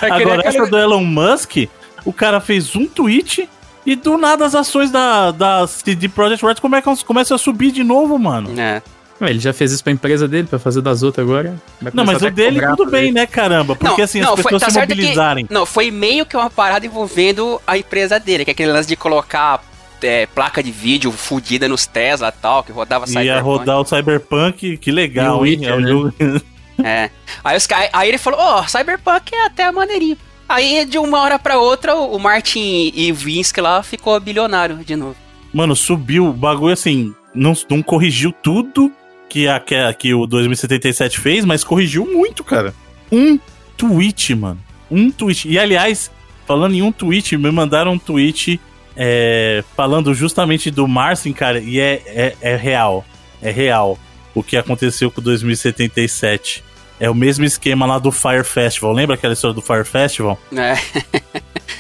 [0.01, 1.57] É Agora, aquele- essa do Elon Musk,
[2.05, 3.49] o cara fez um tweet
[3.85, 7.83] e do nada as ações da, da CD Projekt Red começam, começam a subir de
[7.83, 8.59] novo, mano.
[8.59, 8.81] É.
[9.19, 11.55] Ele já fez isso pra empresa dele, pra fazer das outras agora.
[11.91, 13.13] Não, mas o dele tudo bem, ele.
[13.13, 13.75] né, caramba?
[13.75, 15.47] Porque Não, assim, não, as foi- pessoas tá se certo que- mobilizarem.
[15.49, 18.95] Não, foi meio que uma parada envolvendo a empresa dele, que é aquele lance de
[18.95, 19.63] colocar
[20.01, 23.43] é, placa de vídeo fudida nos Tesla e tal, que rodava Ia Cyberpunk.
[23.43, 25.57] rodar o Cyberpunk, que legal, E o hein?
[25.59, 26.41] Witcher, É o né?
[26.83, 27.09] É.
[27.43, 30.17] Aí, os, ca- aí ele falou, ó, Cyberpunk é até maneirinho.
[30.47, 35.15] Aí de uma hora pra outra, o o Martin Iwinski lá ficou bilionário de novo.
[35.53, 38.91] Mano, subiu o bagulho assim, não, não corrigiu tudo
[39.27, 42.73] que, a, que, a- que o 2077 fez, mas corrigiu muito, cara.
[43.11, 43.39] Um
[43.75, 44.59] tweet, mano.
[44.89, 45.49] Um tweet.
[45.49, 46.09] E aliás,
[46.45, 48.59] falando em um tweet, me mandaram um tweet
[48.97, 53.05] é, falando justamente do Marcin, cara, e é, é, é real.
[53.41, 53.97] É real.
[54.33, 56.63] O que aconteceu com o 2077.
[56.99, 58.91] É o mesmo esquema lá do Fire Festival.
[58.91, 60.39] Lembra aquela história do Fire Festival?
[60.51, 60.75] né?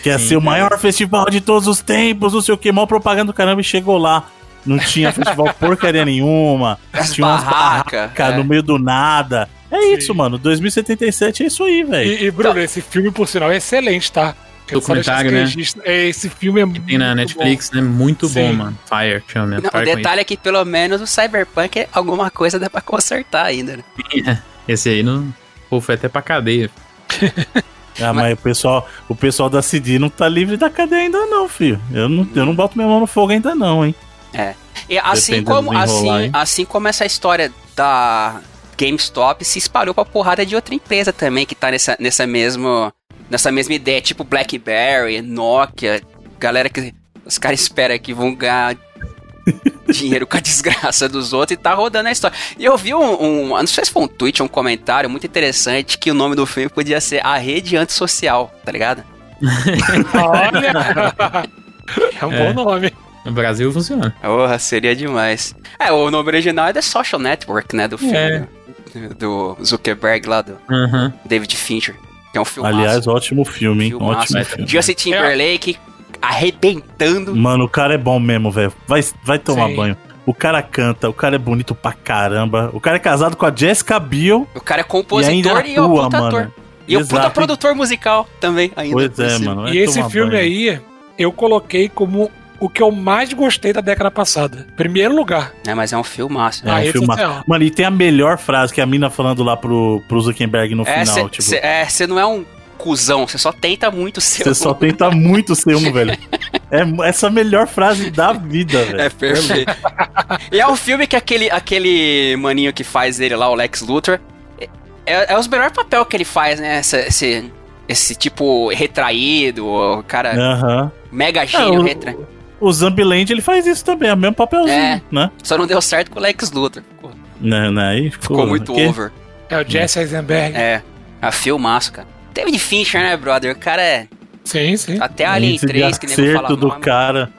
[0.03, 2.85] Que ia ser o maior festival de todos os tempos, não sei o que, maior
[2.85, 4.29] propaganda do caramba, e chegou lá.
[4.63, 6.77] Não tinha festival porcaria nenhuma.
[6.93, 8.37] As tinha umas barraca, barracas é.
[8.37, 9.49] no meio do nada.
[9.71, 9.93] É Sim.
[9.95, 10.37] isso, mano.
[10.37, 12.11] 2077 é isso aí, velho.
[12.11, 14.35] E, e, Bruno, esse filme, por sinal, é excelente, tá?
[14.67, 15.83] Deixar Documentário, esse né?
[15.85, 17.81] É, esse filme é Que tem na muito Netflix, né?
[17.81, 18.33] Muito Sim.
[18.33, 18.77] bom, mano.
[18.85, 19.63] Fire, chama mesmo.
[19.63, 22.69] Não, o Fire com detalhe é que pelo menos o Cyberpunk é alguma coisa dá
[22.69, 23.83] pra consertar ainda, né?
[24.13, 24.37] isso.
[24.67, 25.33] Esse aí não.
[25.69, 26.69] Pô, foi até pra cadeia.
[27.99, 31.49] Ah, mas o pessoal, o pessoal da CD não tá livre da cadeia ainda, não,
[31.49, 31.81] filho.
[31.91, 33.95] Eu não, eu não boto minha mão no fogo ainda, não, hein?
[34.89, 36.29] E assim como, assim, hein?
[36.33, 38.39] assim como essa história da
[38.77, 42.91] GameStop se espalhou pra porrada de outra empresa também, que tá nessa, nessa, mesmo,
[43.29, 46.01] nessa mesma ideia, tipo BlackBerry, Nokia,
[46.39, 46.93] galera que
[47.25, 48.75] os caras esperam que vão ganhar
[49.91, 52.35] dinheiro com a desgraça dos outros e tá rodando a história.
[52.57, 55.97] E eu vi um, um- não sei se foi um tweet um comentário muito interessante
[55.97, 59.03] que o nome do filme podia ser A Rede Antissocial, tá ligado?
[60.13, 61.47] Olha!
[62.21, 62.53] é um É.
[62.53, 62.93] bom nome.
[63.25, 64.15] No Brasil funciona.
[64.21, 65.53] Porra, seria demais.
[65.79, 68.47] É, o nome original é The Social Network, né, do filme É.
[69.17, 71.13] do, Zuckerberg lá, do Aham.
[71.25, 71.95] David Fincher,
[72.37, 73.91] que é um filme Aliás, ótimo filme, hein?
[73.91, 74.19] Filmaço.
[74.19, 74.67] Ótimo filme.
[74.67, 75.77] Justin Timberlake
[76.21, 77.35] arrebentando.
[77.35, 78.73] Mano, o cara é bom mesmo, velho.
[78.87, 79.75] Vai, vai tomar Sim.
[79.75, 79.97] banho.
[80.25, 82.69] O cara canta, o cara é bonito pra caramba.
[82.73, 85.75] O cara é casado com a Jessica Biel O cara é e compositor ainda e,
[85.75, 86.31] é o atua, puta ator.
[86.41, 86.53] mano.
[86.87, 87.31] E o puta Exato.
[87.33, 88.93] produtor musical também, ainda.
[88.93, 89.69] Pois é, mano.
[89.69, 90.43] E esse filme banho.
[90.43, 90.81] aí,
[91.17, 94.65] eu coloquei como o que eu mais gostei da década passada.
[94.75, 95.51] Primeiro lugar.
[95.65, 96.67] É, mas é um filmaço.
[96.67, 97.07] É a um filme.
[97.07, 97.43] social.
[97.47, 100.73] Mano, e tem a melhor frase que é a mina falando lá pro, pro Zuckerberg
[100.75, 101.29] no É, final.
[101.29, 102.45] tipo, você não é um
[102.77, 104.53] cuzão, você só tenta muito ser você um.
[104.53, 106.15] só tenta muito ser um, velho.
[106.69, 109.01] É essa a melhor frase da vida, velho.
[109.01, 109.73] É perfeito.
[110.51, 114.19] e é um filme que aquele, aquele maninho que faz ele lá, o Lex Luthor,
[115.05, 116.79] é, é os melhores papel que ele faz, né?
[116.79, 117.51] Esse, esse,
[117.87, 120.91] esse tipo retraído, o cara Aham.
[121.11, 122.27] mega gênio É, o- retraído.
[122.59, 125.01] O Zambiland ele faz isso também, é o mesmo papelzinho, É.
[125.11, 125.29] né?
[125.43, 126.81] Só não deu certo com o Lex Luthor.
[126.95, 127.87] Ficou, né, né?
[127.89, 129.11] Aí ficou muito que- over.
[129.49, 130.55] É o Jesse Eisenberg.
[130.57, 130.81] É,
[131.21, 132.07] a filmaço, cara.
[132.33, 133.53] David Fincher, né, brother?
[133.55, 134.07] O cara é
[134.43, 134.97] Sim, sim.
[134.99, 136.81] até Alien de 3, que nem falo do nome.
[136.81, 137.31] cara.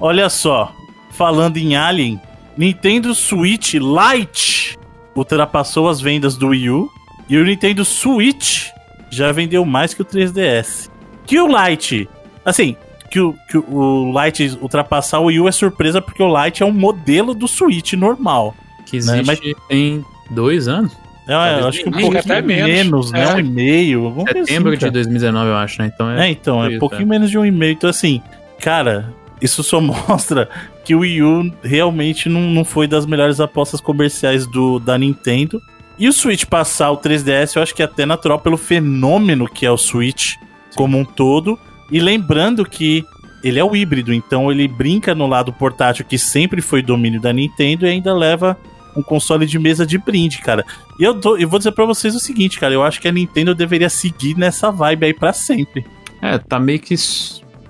[0.00, 0.72] Olha só,
[1.12, 2.20] falando em Alien,
[2.56, 4.76] Nintendo Switch Lite
[5.14, 6.88] ultrapassou as vendas do Wii U
[7.28, 8.68] e o Nintendo Switch
[9.10, 10.88] já vendeu mais que o 3DS.
[11.26, 12.08] Que o Lite,
[12.44, 12.76] assim,
[13.10, 16.66] que o, que o Lite ultrapassar o Wii U é surpresa porque o Lite é
[16.66, 18.54] um modelo do Switch normal.
[18.86, 20.96] Que existe Mas- tem dois anos.
[21.28, 22.66] É, acho que um pouquinho até menos.
[22.66, 23.22] menos, né?
[23.22, 23.34] É.
[23.34, 24.14] Um e meio.
[24.26, 24.92] Setembro assim, de cara.
[24.92, 25.90] 2019, eu acho, né?
[25.94, 26.26] Então é.
[26.26, 27.04] É, então, é um pouquinho é.
[27.04, 27.72] menos de um e-mail.
[27.72, 28.22] Então, assim,
[28.58, 30.48] cara, isso só mostra
[30.84, 35.60] que o Wii U realmente não, não foi das melhores apostas comerciais do, da Nintendo.
[35.98, 39.66] E o Switch passar o 3DS, eu acho que é até natural pelo fenômeno que
[39.66, 40.36] é o Switch
[40.74, 41.58] como um todo.
[41.90, 43.04] E lembrando que
[43.42, 47.32] ele é o híbrido, então ele brinca no lado portátil que sempre foi domínio da
[47.32, 48.56] Nintendo e ainda leva
[48.96, 50.64] um console de mesa de brinde, cara.
[50.98, 53.12] E eu, dou- eu vou dizer pra vocês o seguinte, cara, eu acho que a
[53.12, 55.86] Nintendo deveria seguir nessa vibe aí pra sempre.
[56.20, 56.96] É, tá meio que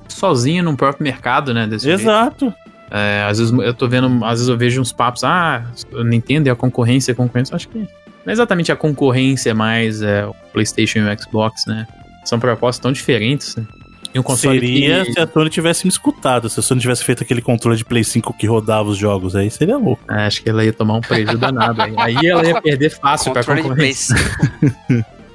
[0.08, 1.68] sozinha no próprio mercado, né?
[1.70, 1.88] Jeito.
[1.88, 2.52] Exato.
[2.90, 5.62] É, às vezes eu tô vendo, às vezes eu vejo uns papos, ah,
[6.06, 7.86] Nintendo e a concorrência, a concorrência, acho que não
[8.26, 11.86] é exatamente a concorrência mais é, o PlayStation e o Xbox, né?
[12.24, 13.64] São propostas tão diferentes, né?
[14.14, 15.12] E um console seria que...
[15.12, 18.02] se a Sony tivesse me escutado, se a Sony tivesse feito aquele controle de Play
[18.02, 20.02] 5 que rodava os jogos, aí seria louco.
[20.10, 21.82] É, acho que ela ia tomar um prejuízo danado.
[21.82, 21.94] Aí.
[21.98, 24.16] aí ela ia perder fácil pra concorrência.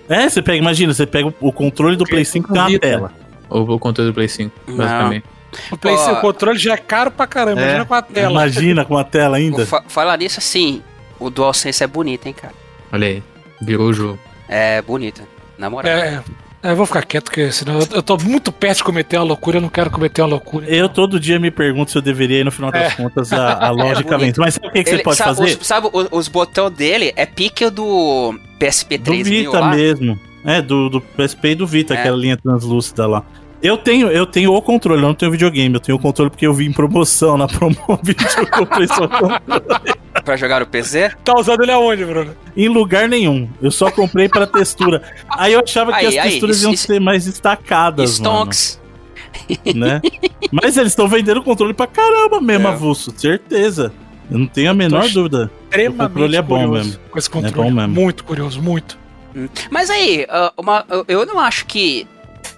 [0.09, 3.11] é, você pega, imagina, você pega o controle do Play 5 com a tela.
[3.49, 4.77] Ou o controle do Play 5, Não.
[4.77, 5.25] basicamente.
[5.71, 8.31] O Play 5, o controle já é caro pra caramba, é, imagina com a tela.
[8.31, 9.65] Imagina com a tela ainda.
[9.67, 10.81] Fa falar nisso assim,
[11.19, 12.53] o DualSense é bonito, hein, cara.
[12.91, 13.23] Olha aí,
[13.61, 14.19] virou o jogo.
[14.47, 15.21] É bonito,
[15.57, 15.91] na moral.
[15.91, 16.23] É, é,
[16.71, 19.57] eu vou ficar quieto, porque senão eu, eu tô muito perto de cometer uma loucura,
[19.57, 20.65] eu não quero cometer uma loucura.
[20.67, 22.95] Eu todo dia me pergunto se eu deveria ir no final das é.
[22.95, 24.33] contas a, a lógica vem.
[24.37, 25.57] Mas sabe o que, que Ele, você pode sabe, fazer?
[25.59, 29.75] Os, sabe, os, os botões dele é pique do PSP 3000 Do Vita lá?
[29.75, 30.19] mesmo.
[30.45, 31.99] É, do, do PSP e do Vita, é.
[31.99, 33.23] aquela linha translúcida lá.
[33.61, 35.73] Eu tenho, eu tenho o controle, eu não tenho videogame.
[35.73, 38.17] Eu tenho o controle porque eu vi em promoção na Promovid.
[38.37, 39.39] eu comprei só controle.
[40.23, 41.11] Pra jogar o PC?
[41.23, 42.35] Tá usando ele aonde, Bruno?
[42.55, 43.49] Em lugar nenhum.
[43.61, 45.01] Eu só comprei pra textura.
[45.29, 48.11] Aí eu achava que aí, as texturas aí, iam isso, ser mais destacadas.
[48.11, 48.81] Stonks.
[49.73, 50.01] Né?
[50.51, 52.71] Mas eles estão vendendo o controle pra caramba mesmo, é.
[52.71, 53.91] avulso, certeza.
[54.29, 55.51] Eu não tenho a menor dúvida.
[55.89, 56.99] O controle é bom mesmo.
[57.09, 57.53] Com esse controle.
[57.53, 57.93] É bom mesmo.
[57.93, 58.97] Muito curioso, muito.
[59.35, 59.47] Hum.
[59.69, 62.07] Mas aí, ah, uma, eu não acho que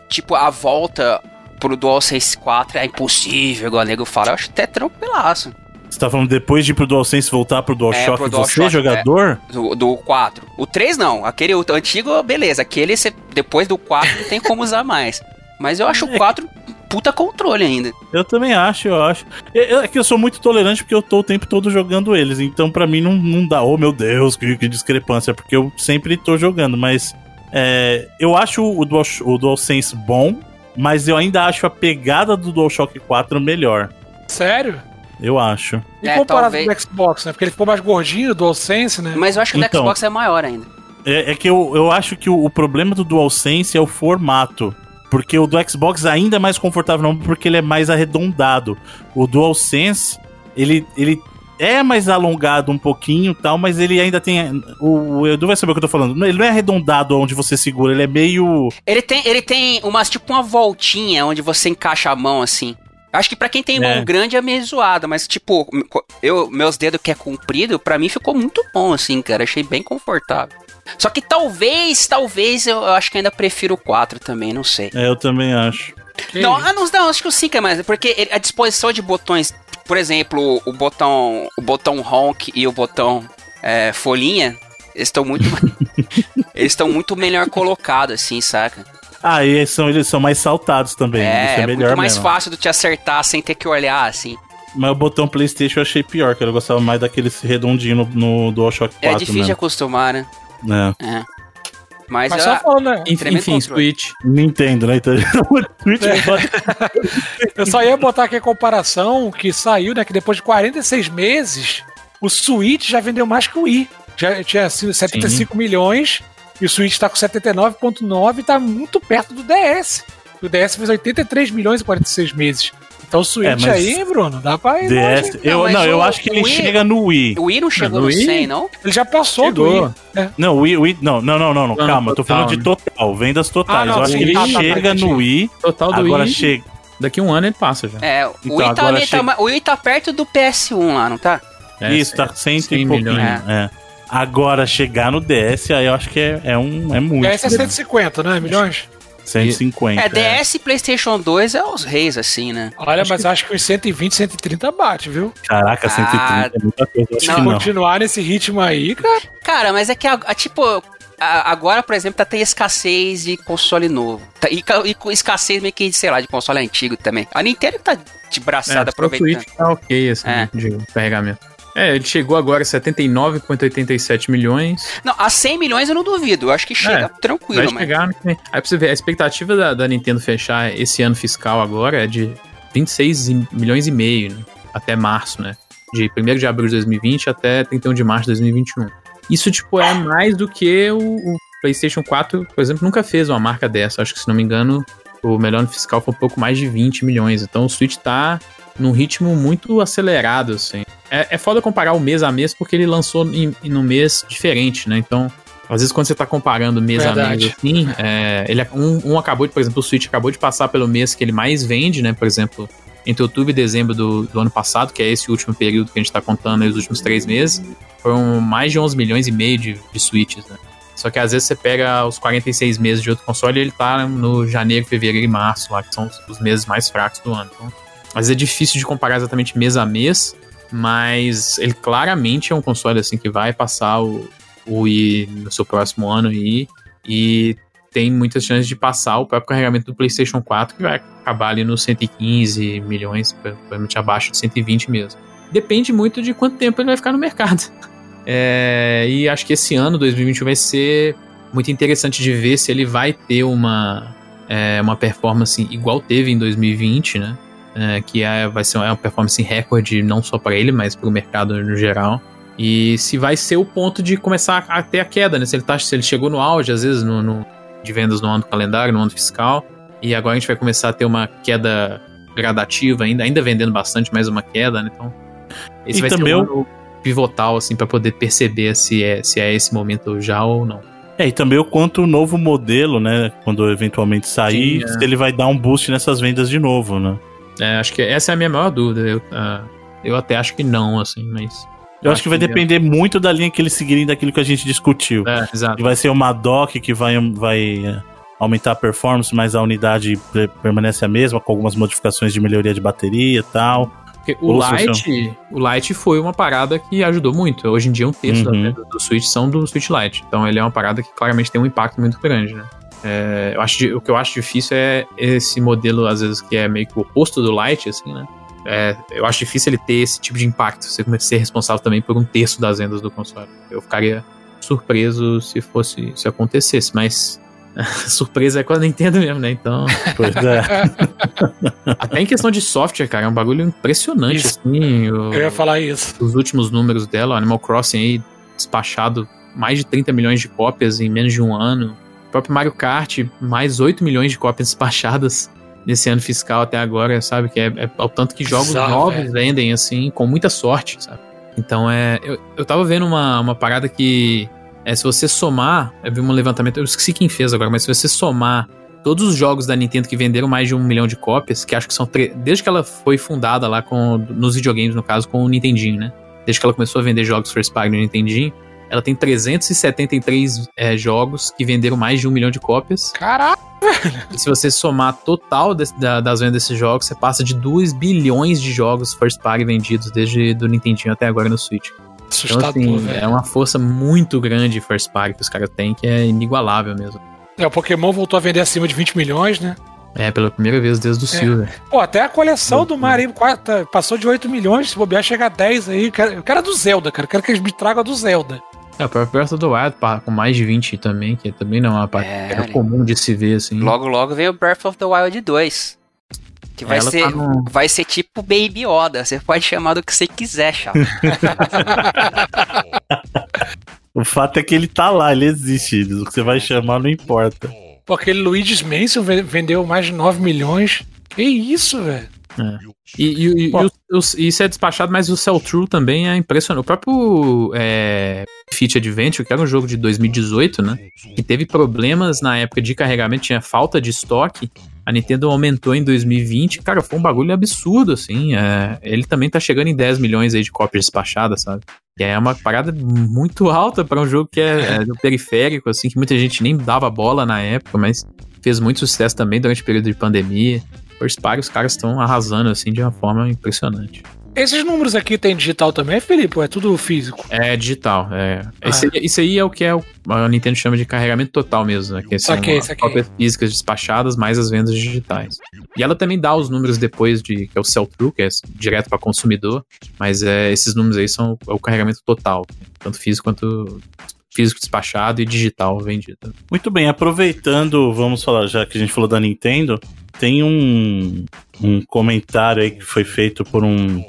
[0.09, 1.21] tipo, a volta
[1.59, 4.29] pro DualSense 4 é impossível, igual o nego fala.
[4.29, 5.53] Eu acho até tranquilaço.
[5.95, 8.69] Você tá falando depois de ir pro DualSense voltar pro DualShock, é, pro DualShock, você,
[8.69, 9.39] jogador?
[9.49, 10.45] É, do, do 4.
[10.57, 11.23] O 3 não.
[11.23, 12.63] Aquele o antigo, beleza.
[12.63, 15.23] Aquele, você, depois do 4, não tem como usar mais.
[15.57, 16.49] Mas eu acho o 4
[16.89, 17.93] puta controle ainda.
[18.11, 19.25] Eu também acho, eu acho.
[19.53, 22.41] É, é que eu sou muito tolerante porque eu tô o tempo todo jogando eles.
[22.41, 23.63] Então, para mim, não, não dá.
[23.63, 25.33] Oh, meu Deus, que, que discrepância.
[25.33, 26.75] Porque eu sempre tô jogando.
[26.75, 27.15] Mas
[27.53, 30.41] é, eu acho o, Dual, o DualSense bom,
[30.75, 33.93] mas eu ainda acho a pegada do DualShock 4 melhor.
[34.27, 34.81] Sério?
[35.21, 35.81] Eu acho.
[36.01, 36.65] E é, comparado talvez...
[36.65, 37.31] com o Xbox, né?
[37.31, 39.13] Porque ele ficou mais gordinho, o DualSense, né?
[39.15, 40.65] Mas eu acho que então, o Xbox é maior ainda.
[41.05, 44.75] É, é que eu, eu acho que o, o, problema do DualSense é o formato.
[45.09, 48.77] Porque o do Xbox ainda é mais confortável, não porque ele é mais arredondado.
[49.13, 50.19] O DualSense,
[50.57, 51.21] ele, ele
[51.59, 54.61] é mais alongado um pouquinho tal, mas ele ainda tem.
[54.79, 56.25] O, o Edu vai saber o que eu tô falando.
[56.25, 58.69] Ele não é arredondado onde você segura, ele é meio.
[58.85, 62.75] Ele tem, ele tem umas, tipo uma voltinha onde você encaixa a mão assim.
[63.15, 63.79] Acho que para quem tem é.
[63.79, 65.67] mão grande é meio zoado, mas tipo,
[66.21, 69.43] eu, meus dedos que é comprido, para mim ficou muito bom assim, cara.
[69.43, 70.57] Achei bem confortável.
[70.97, 74.91] Só que talvez, talvez eu, eu acho que ainda prefiro o 4 também, não sei.
[74.93, 75.93] É, eu também acho.
[76.33, 79.53] não, ah, não, não, acho que o 5 é mais, porque a disposição de botões
[79.85, 83.27] por exemplo, o botão, o botão honk e o botão
[83.61, 84.57] é, folhinha,
[84.93, 85.45] eles estão muito,
[86.53, 88.83] eles estão muito melhor colocados, assim, saca?
[89.27, 91.23] Ah, e eles são, eles são mais saltados também.
[91.23, 92.21] É, é, é muito mais mesmo.
[92.21, 94.37] fácil de te acertar sem ter que olhar, assim.
[94.75, 98.51] Mas o botão PlayStation eu achei pior, que eu gostava mais daquele redondinho no, no
[98.51, 99.09] DualShock 4.
[99.09, 99.45] É difícil mesmo.
[99.47, 100.27] de acostumar, né?
[101.01, 101.05] É.
[101.05, 101.23] é.
[102.07, 103.03] Mas, Mas só falando, né?
[103.07, 104.11] Enfim, enfim Switch.
[104.23, 104.97] Nintendo, né?
[104.97, 105.15] Então,
[105.81, 106.21] Switch é.
[107.57, 110.05] Eu só ia botar aqui a comparação que saiu, né?
[110.05, 111.83] Que depois de 46 meses,
[112.21, 113.89] o Switch já vendeu mais que o Wii.
[114.15, 115.57] Já tinha sido 75 Sim.
[115.57, 116.21] milhões
[116.59, 120.03] e o Switch tá com 79,9 e tá muito perto do DS.
[120.41, 122.71] O DS fez 83 milhões em 46 meses.
[123.07, 124.89] Então o Switch é, aí, Bruno, dá pra ir.
[124.89, 127.35] DS, eu, não, não eu acho que ele Wii, chega no Wii.
[127.37, 128.69] O Wii não chegou no, no 100, não?
[128.83, 129.73] Ele já passou chegou.
[129.73, 129.93] do Wii.
[130.15, 130.29] É.
[130.37, 133.15] Não, o Wii, Wii, não, não, não, não, não calma, eu tô falando de total,
[133.15, 133.81] vendas totais.
[133.81, 135.51] Ah, não, eu acho sim, que ele tá, tá chega tá, no Wii.
[135.61, 136.33] Total do agora Wii.
[136.33, 136.63] chega.
[136.99, 137.99] Daqui um ano ele passa já.
[138.01, 139.23] É, o, então, Wii, tá tá chega...
[139.23, 141.41] tá, o Wii tá perto do PS1 lá, não tá?
[141.79, 143.19] É, Isso, tá 100, 100 e pouquinho.
[143.19, 143.41] É.
[143.47, 143.69] é.
[144.09, 147.27] Agora, chegar no DS, aí eu acho que é, é, um, é muito.
[147.27, 148.39] DS é 150, né?
[148.39, 148.87] Milhões?
[149.25, 150.01] 150.
[150.01, 152.71] É, DS e PlayStation 2 é os reis, assim, né?
[152.77, 153.27] Olha, acho mas que...
[153.27, 155.33] acho que os 120, 130 bate, viu?
[155.47, 157.19] Caraca, 130 ah, é muita coisa.
[157.19, 157.53] Se não.
[157.53, 159.21] continuar nesse ritmo aí, cara.
[159.43, 160.63] Cara, mas é que, a, a, tipo,
[161.19, 164.25] a, agora, por exemplo, tá tem escassez de console novo.
[164.39, 167.27] Tá, e, e escassez meio que, sei lá, de console antigo também.
[167.33, 167.97] A Nintendo tá
[168.29, 169.29] de braçada é, aproveitando.
[169.29, 170.49] O Switch tá ok, assim, é.
[170.53, 171.54] de carregamento.
[171.75, 174.81] É, ele chegou agora a 79,87 milhões.
[175.03, 176.45] Não, a 100 milhões eu não duvido.
[176.45, 177.69] Eu acho que chega é, tranquilo.
[177.69, 178.07] Vai chegar.
[178.23, 178.37] Mas...
[178.49, 182.07] Aí pra você ver, a expectativa da, da, Nintendo fechar esse ano fiscal agora é
[182.07, 182.33] de
[182.73, 184.45] 26 milhões e meio, né?
[184.73, 185.57] Até março, né?
[185.93, 188.87] De 1 de abril de 2020 até 31 de março de 2021.
[189.29, 193.39] Isso, tipo, é mais do que o, o PlayStation 4, por exemplo, nunca fez uma
[193.39, 194.01] marca dessa.
[194.01, 194.85] Acho que, se não me engano,
[195.21, 197.41] o melhor ano fiscal foi um pouco mais de 20 milhões.
[197.41, 198.39] Então o Switch tá
[198.79, 200.83] num ritmo muito acelerado, assim.
[201.09, 204.89] É, é foda comparar o mês a mês porque ele lançou em, um mês diferente,
[204.89, 204.97] né?
[204.97, 205.31] Então,
[205.69, 207.21] às vezes quando você tá comparando mês Verdade.
[207.21, 210.29] a mês assim, é, ele, é, um, um acabou de, por exemplo, o Switch acabou
[210.29, 212.13] de passar pelo mês que ele mais vende, né?
[212.13, 212.69] Por exemplo,
[213.05, 216.01] entre outubro e dezembro do, do ano passado, que é esse último período que a
[216.01, 217.63] gente está contando, aí, os últimos três meses,
[217.99, 220.57] foram mais de 11 milhões e meio de, de Switches, né?
[220.95, 224.07] Só que às vezes você pega os 46 meses de outro console e ele tá
[224.07, 227.51] no janeiro, fevereiro e março, lá, que são os, os meses mais fracos do ano.
[227.53, 227.71] Então,
[228.15, 230.35] vezes é difícil de comparar exatamente mês a mês,
[230.71, 234.29] mas ele claramente é um console assim que vai passar o,
[234.65, 236.67] o Wii no seu próximo ano aí,
[237.07, 237.55] e
[237.91, 241.63] tem muitas chances de passar o próprio carregamento do PlayStation 4, que vai acabar ali
[241.63, 245.19] nos 115 milhões, provavelmente abaixo de 120 mesmo.
[245.51, 247.63] Depende muito de quanto tempo ele vai ficar no mercado.
[248.27, 251.15] É, e acho que esse ano, 2021, vai ser
[251.53, 254.15] muito interessante de ver se ele vai ter uma,
[254.49, 257.37] é, uma performance igual teve em 2020, né?
[257.77, 261.11] É, que é, vai ser uma performance recorde não só para ele, mas para o
[261.11, 262.21] mercado no geral.
[262.57, 265.45] E se vai ser o ponto de começar a ter a queda, né?
[265.45, 267.45] Se ele, tá, se ele chegou no auge, às vezes, no, no
[267.83, 269.65] de vendas no ano calendário, no ano fiscal,
[270.01, 272.01] e agora a gente vai começar a ter uma queda
[272.35, 274.91] gradativa, ainda, ainda vendendo bastante, mas uma queda, né?
[274.93, 275.13] Então,
[275.85, 276.67] esse e vai ser um ano
[277.03, 280.81] pivotal, assim, para poder perceber se é, se é esse momento já ou não.
[281.17, 284.87] É, e também o quanto o novo modelo, né, quando eventualmente sair, Sim, é.
[284.87, 287.17] se ele vai dar um boost nessas vendas de novo, né?
[287.59, 289.07] É, acho que essa é a minha maior dúvida.
[289.07, 289.67] Eu, uh,
[290.03, 291.67] eu até acho que não, assim, mas.
[292.03, 294.63] Eu acho que vai depender muito da linha que eles seguirem daquilo que a gente
[294.63, 295.23] discutiu.
[295.27, 295.81] É, exato.
[295.81, 297.99] Vai ser uma dock que vai, vai é,
[298.39, 300.19] aumentar a performance, mas a unidade
[300.61, 303.91] permanece a mesma, com algumas modificações de melhoria de bateria e tal.
[304.25, 307.67] Porque o Lite, o Lite foi uma parada que ajudou muito.
[307.67, 308.71] Hoje em dia, um terço uhum.
[308.71, 310.23] da do Switch são do Switch Lite.
[310.27, 312.65] Então, ele é uma parada que claramente tem um impacto muito grande, né?
[313.03, 316.67] É, eu acho, o que eu acho difícil é esse modelo, às vezes, que é
[316.67, 318.25] meio que o oposto do Lite, assim, né?
[318.65, 322.17] É, eu acho difícil ele ter esse tipo de impacto, você ser responsável também por
[322.17, 323.47] um terço das vendas do console.
[323.69, 324.25] Eu ficaria
[324.59, 327.39] surpreso se fosse se acontecesse, mas
[328.07, 329.51] surpresa é com a Nintendo mesmo, né?
[329.51, 329.85] Então.
[330.15, 330.61] Pois é.
[331.99, 334.59] Até em questão de software, cara, é um bagulho impressionante, isso.
[334.59, 335.11] assim.
[335.11, 336.15] O, eu ia falar isso.
[336.23, 338.21] Os últimos números dela, Animal Crossing aí,
[338.55, 341.95] despachado mais de 30 milhões de cópias em menos de um ano.
[342.35, 345.49] O próprio Mario Kart, mais 8 milhões de cópias despachadas
[345.85, 347.47] nesse ano fiscal até agora, sabe?
[347.47, 349.23] Que é, é ao tanto que jogos Exato, novos é.
[349.29, 351.19] vendem, assim, com muita sorte, sabe?
[351.57, 352.19] Então é.
[352.21, 354.49] Eu, eu tava vendo uma, uma parada que.
[354.83, 355.93] É, se você somar.
[356.03, 358.67] Eu vi um levantamento, eu esqueci quem fez agora, mas se você somar
[359.01, 361.87] todos os jogos da Nintendo que venderam mais de um milhão de cópias, que acho
[361.87, 362.09] que são.
[362.35, 364.17] Desde que ela foi fundada lá com.
[364.17, 366.11] Nos videogames, no caso, com o Nintendinho, né?
[366.45, 368.51] Desde que ela começou a vender jogos first party no Nintendinho,
[368.89, 373.11] ela tem 373 é, jogos que venderam mais de um milhão de cópias.
[373.11, 373.63] Caraca!
[374.31, 377.93] E se você somar total de, da, das vendas desses jogos, você passa de 2
[377.93, 381.89] bilhões de jogos first party vendidos desde do Nintendinho até agora no Switch.
[382.29, 386.07] Assustador, então, assim, é uma força muito grande first party que os caras têm, que
[386.07, 387.21] é inigualável mesmo.
[387.57, 389.75] É, o Pokémon voltou a vender acima de 20 milhões, né?
[390.17, 391.27] É, pela primeira vez desde o é.
[391.27, 391.81] Silver.
[391.89, 393.33] Pô, até a coleção do Mario
[393.91, 396.05] passou de 8 milhões, se bobear chega a 10 aí.
[396.05, 397.25] Eu quero, eu quero a do Zelda, cara.
[397.25, 398.61] Eu quero que eles me tragam a do Zelda.
[398.97, 401.91] É, o próprio Breath of the Wild com mais de 20 também, que também não
[401.91, 403.79] é uma parte é, comum de se ver, assim.
[403.79, 405.97] Logo, logo vem o Breath of the Wild 2.
[406.75, 407.63] Que vai ser, tá no...
[407.69, 409.23] vai ser tipo Baby Yoda.
[409.23, 410.99] Você pode chamar do que você quiser, chato.
[414.13, 416.01] o fato é que ele tá lá, ele existe.
[416.01, 417.71] O que você vai chamar não importa.
[418.05, 421.03] Pô, aquele Luigi's Mansion vendeu mais de 9 milhões.
[421.29, 422.27] Que isso, velho?
[422.57, 422.79] É.
[423.17, 426.83] E, e, e, o, o, isso é despachado, mas o Cell True também é impressionante.
[426.83, 430.97] O próprio é, Fit Adventure, que era um jogo de 2018, né?
[431.35, 434.69] Que teve problemas na época de carregamento, tinha falta de estoque.
[435.05, 436.81] A Nintendo aumentou em 2020.
[436.81, 438.55] Cara, foi um bagulho absurdo, assim.
[438.55, 441.83] É, ele também tá chegando em 10 milhões aí de cópias despachadas, sabe?
[442.17, 446.17] E é uma parada muito alta para um jogo que é, é periférico, assim, que
[446.17, 448.25] muita gente nem dava bola na época, mas
[448.61, 450.81] fez muito sucesso também durante o período de pandemia.
[451.17, 454.23] First Party, os caras estão arrasando assim de uma forma impressionante.
[454.55, 456.57] Esses números aqui tem digital também, Felipe?
[456.57, 457.45] Ou é tudo físico?
[457.49, 458.29] É digital.
[458.31, 458.61] É.
[458.81, 458.89] Ah.
[458.89, 462.15] Esse, isso aí é o que é o, a Nintendo chama de carregamento total mesmo,
[462.15, 462.23] né?
[462.23, 465.57] Que são okay, as cópias físicas despachadas mais as vendas digitais.
[465.97, 469.09] E ela também dá os números depois de que é o sell-through, que é direto
[469.09, 469.85] para consumidor,
[470.17, 472.65] mas é, esses números aí são é o carregamento total,
[472.99, 473.99] tanto físico quanto
[474.53, 476.53] físico despachado e digital vendido.
[476.71, 479.99] Muito bem, aproveitando, vamos falar, já que a gente falou da Nintendo,
[480.39, 481.45] tem um,
[481.81, 484.23] um comentário aí que foi feito por um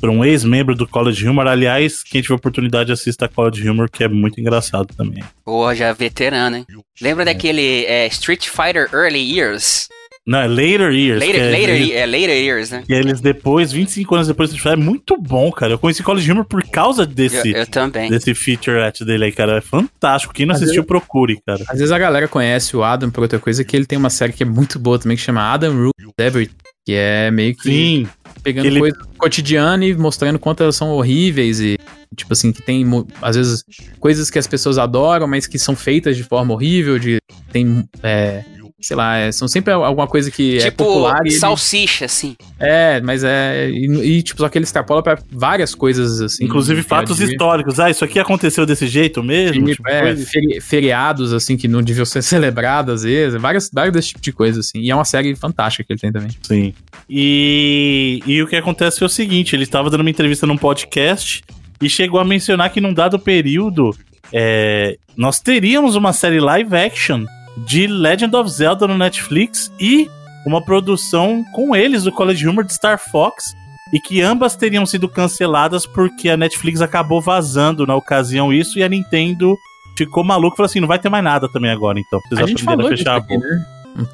[0.00, 1.46] por um ex-membro do College Humor.
[1.46, 5.22] Aliás, quem tiver oportunidade assista a College Humor, que é muito engraçado também.
[5.44, 6.66] Porra, já é veterano, hein?
[7.00, 7.26] Lembra é.
[7.26, 9.88] daquele é, Street Fighter Early Years?
[10.24, 11.20] Não, é Later Years.
[11.20, 12.84] Later, é, later, é Later Years, né?
[12.88, 15.72] E eles depois, 25 anos depois, é muito bom, cara.
[15.72, 18.08] Eu conheci College Humor por causa desse, eu, eu também.
[18.08, 19.58] desse featurette dele aí, cara.
[19.58, 20.32] É fantástico.
[20.32, 21.64] Quem não às assistiu, vezes, procure, cara.
[21.68, 24.32] Às vezes a galera conhece o Adam por outra coisa, que ele tem uma série
[24.32, 26.54] que é muito boa também, que chama Adam Rules Everything.
[26.84, 28.08] Que é meio que Sim.
[28.42, 31.78] pegando Ele- coisa cotidiana e mostrando quanto elas são horríveis e,
[32.16, 32.84] tipo assim, que tem,
[33.20, 33.64] às vezes,
[34.00, 37.18] coisas que as pessoas adoram, mas que são feitas de forma horrível, de
[37.52, 38.42] tem, é,
[38.82, 42.36] sei lá, é, são sempre alguma coisa que é tipo, popular e ele- salsicha, assim.
[42.58, 43.70] É, mas é.
[43.70, 46.44] E, e, tipo, só que ele extrapola pra várias coisas, assim.
[46.44, 47.26] Inclusive a fatos dia.
[47.26, 47.78] históricos.
[47.80, 49.66] Ah, isso aqui aconteceu desse jeito mesmo?
[49.66, 53.40] Tipo, Tipo, é, feri- feriados, assim, que não deviam ser celebrados às vezes.
[53.40, 54.80] Várias, vários desse tipo de coisa, assim.
[54.80, 56.30] E é uma série fantástica que ele tem também.
[56.42, 56.74] Sim.
[57.08, 61.42] E, e o que acontece foi o seguinte: ele estava dando uma entrevista num podcast
[61.80, 63.94] e chegou a mencionar que num dado período
[64.32, 67.24] é, nós teríamos uma série live action
[67.56, 70.08] de Legend of Zelda no Netflix e
[70.46, 73.54] uma produção com eles do College Humor de Star Fox
[73.92, 78.82] e que ambas teriam sido canceladas porque a Netflix acabou vazando na ocasião isso e
[78.82, 79.56] a Nintendo
[79.96, 82.18] ficou maluco e falou assim: não vai ter mais nada também agora, então.
[82.28, 83.46] Vocês a gente falou a fechar a aqui, boca.
[83.48, 83.66] né?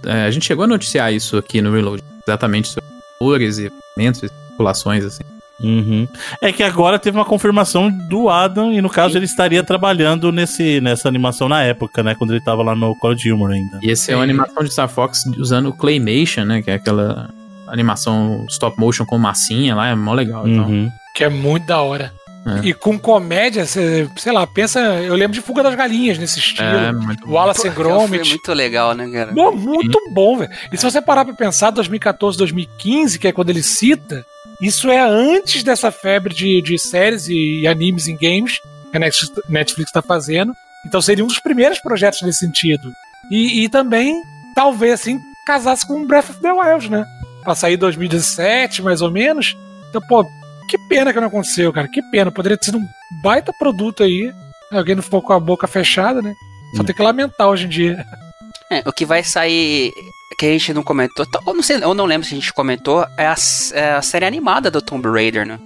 [0.07, 2.03] É, a gente chegou a noticiar isso aqui no Reload.
[2.27, 2.89] Exatamente sobre
[3.21, 5.23] e eventos, especulações, assim.
[5.61, 6.07] Uhum.
[6.41, 10.81] É que agora teve uma confirmação do Adam e no caso ele estaria trabalhando nesse,
[10.81, 12.15] nessa animação na época, né?
[12.15, 13.79] Quando ele tava lá no College Humor ainda.
[13.83, 16.63] E esse é uma animação de Star Fox usando o Claymation, né?
[16.63, 17.29] Que é aquela
[17.67, 20.47] animação stop motion com massinha lá, é mó legal.
[20.49, 20.91] Então, Uhum.
[21.15, 22.13] Que é muito da hora.
[22.47, 22.69] É.
[22.69, 24.79] E com comédia, cê- sei lá, pensa.
[24.81, 26.69] Eu lembro de Fuga das Galinhas nesse estilo.
[26.69, 27.33] é muito bom.
[27.33, 28.29] Wallace and Foi Gromit.
[28.31, 29.35] muito legal, né, cara?
[29.35, 30.51] Pô, muito bom, velho.
[30.73, 34.25] E se você parar pra pensar, 2014, 2015, que é quando ele cita,
[34.61, 38.59] isso é antes dessa febre de, de séries e, animes em games
[38.91, 39.01] que a
[39.49, 40.53] Netflix tá fazendo.
[40.87, 42.91] Então seria um dos primeiros projetos nesse sentido.
[43.31, 44.21] E, e também,
[44.55, 47.05] talvez assim, casasse com Breath of the Wild, né?
[47.45, 49.57] Pra sair em 2017, mais ou menos.
[49.89, 50.25] Então, pô,
[50.69, 51.89] que pena que não aconteceu, cara.
[51.89, 52.31] Que pena.
[52.31, 52.87] Poderia ter sido um
[53.23, 54.33] baita produto aí.
[54.73, 56.35] Alguém não ficou com a boca fechada, né?
[56.77, 56.85] Só Hum.
[56.85, 58.05] tem que lamentar hoje em dia.
[58.71, 59.91] É, o que vai sair,
[60.39, 62.53] que a gente não comentou, tá- eu não, sei, eu não lembro se a gente
[62.53, 63.35] comentou, é a,
[63.75, 65.59] é a série animada do Tomb Raider, né?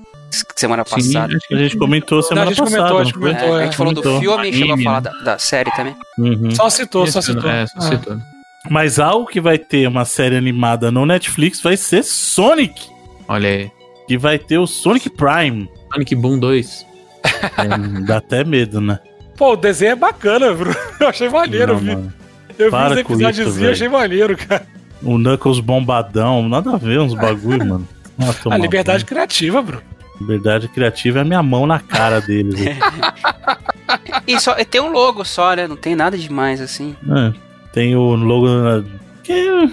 [0.56, 1.36] Semana Sim, passada.
[1.36, 2.76] acho que A gente comentou semana a gente passada.
[2.88, 3.58] comentou, a gente não comentou.
[3.58, 4.20] É, a gente falou do comentou.
[4.22, 5.10] filme e chegou a Anime, falar né?
[5.10, 5.94] da, da série também.
[6.18, 6.50] Uhum.
[6.52, 7.50] Só citou, só citou.
[7.50, 7.82] É, só Ah.
[7.82, 8.16] citou.
[8.70, 12.88] Mas algo que vai ter uma série animada no Netflix vai ser Sonic.
[13.28, 13.70] Olha aí.
[14.08, 15.68] Que vai ter o Sonic Prime.
[15.92, 16.86] Sonic Boom 2.
[17.24, 18.98] É, dá até medo, né?
[19.36, 20.74] Pô, o desenho é bacana, Bruno.
[20.98, 21.86] Eu achei maneiro, Não, vi.
[21.94, 22.12] mano.
[22.62, 24.66] Eu vi para os com episódios isso, e achei maneiro, cara.
[25.02, 27.88] O Knuckles bombadão, nada a ver uns bagulho, mano.
[28.18, 29.06] Ah, A liberdade banho.
[29.08, 29.82] criativa, Bruno.
[30.20, 32.54] Liberdade criativa é a minha mão na cara deles.
[34.26, 35.66] E só, tem um logo só, né?
[35.66, 36.96] Não tem nada demais assim.
[37.10, 37.32] É,
[37.72, 38.84] tem o logo na-
[39.22, 39.68] que é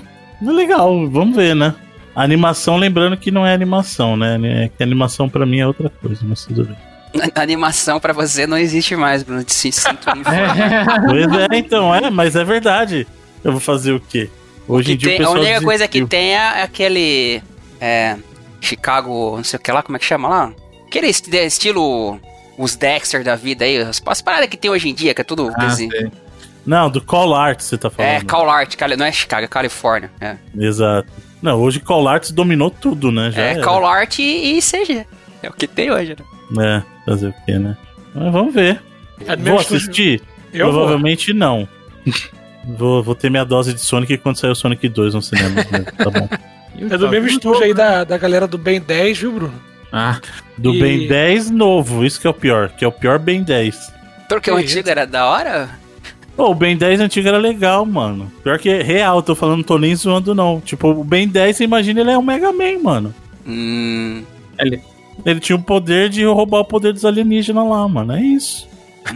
[0.52, 1.74] legal, vamos ver, né?
[2.16, 4.38] A animação, lembrando que não é animação, né?
[4.66, 6.76] É que animação pra mim é outra coisa, mas tudo bem.
[7.36, 9.44] Animação pra você não existe mais, Bruno.
[9.44, 9.80] Te sinto.
[11.06, 13.08] Pois é, então, é, mas é verdade.
[13.44, 14.30] Eu vou fazer o quê?
[14.68, 17.42] Hoje Que em dia tem- o a única coisa que tem é aquele.
[17.82, 18.16] É.
[18.62, 20.52] Chicago, não sei o que lá, como é que chama lá?
[20.88, 22.20] Aquele est- estilo.
[22.58, 25.24] Os Dexter da vida aí, as, as paradas que tem hoje em dia, que é
[25.24, 25.88] tudo Ah, sei.
[26.66, 28.12] Não, do Call Art você tá falando.
[28.12, 30.12] É, Call Art, não é Chicago, é Califórnia.
[30.20, 31.10] É, Exato.
[31.42, 33.32] Não, hoje Call Arts dominou tudo, né?
[33.32, 33.64] Já é era.
[33.64, 35.06] Call Art e, e CG.
[35.42, 36.18] É o que tem hoje,
[36.52, 36.84] né?
[36.84, 37.76] É, fazer o quê, né?
[38.14, 38.82] Mas vamos ver.
[39.26, 40.22] É Vou assistir?
[40.54, 40.76] Eu vou.
[40.82, 41.68] Provavelmente não.
[42.78, 45.56] vou, vou ter minha dose de Sonic quando sair o Sonic 2 no cinema.
[45.56, 45.86] né?
[45.98, 46.30] Tá bom.
[46.92, 49.54] É do mesmo estúdio aí da, da galera do Ben 10, viu, Bruno?
[49.92, 50.20] Ah,
[50.58, 52.70] Do E- Ben 10 novo, isso que é o pior.
[52.70, 53.92] Que é o pior Ben 10.
[54.30, 55.70] Porque o Que antigo era da hora?
[56.38, 58.32] Pô, o Ben 10 antigo era legal, mano.
[58.44, 60.62] Pior que é real, tô falando, não tô nem zoando, não.
[60.62, 63.14] Tipo, o Ben 10, você imagina, ele é um Mega Man, mano.
[63.46, 64.24] Hum.
[64.58, 64.82] Ele
[65.42, 68.14] tinha o poder de roubar o poder dos alienígenas lá, mano.
[68.14, 68.68] É isso.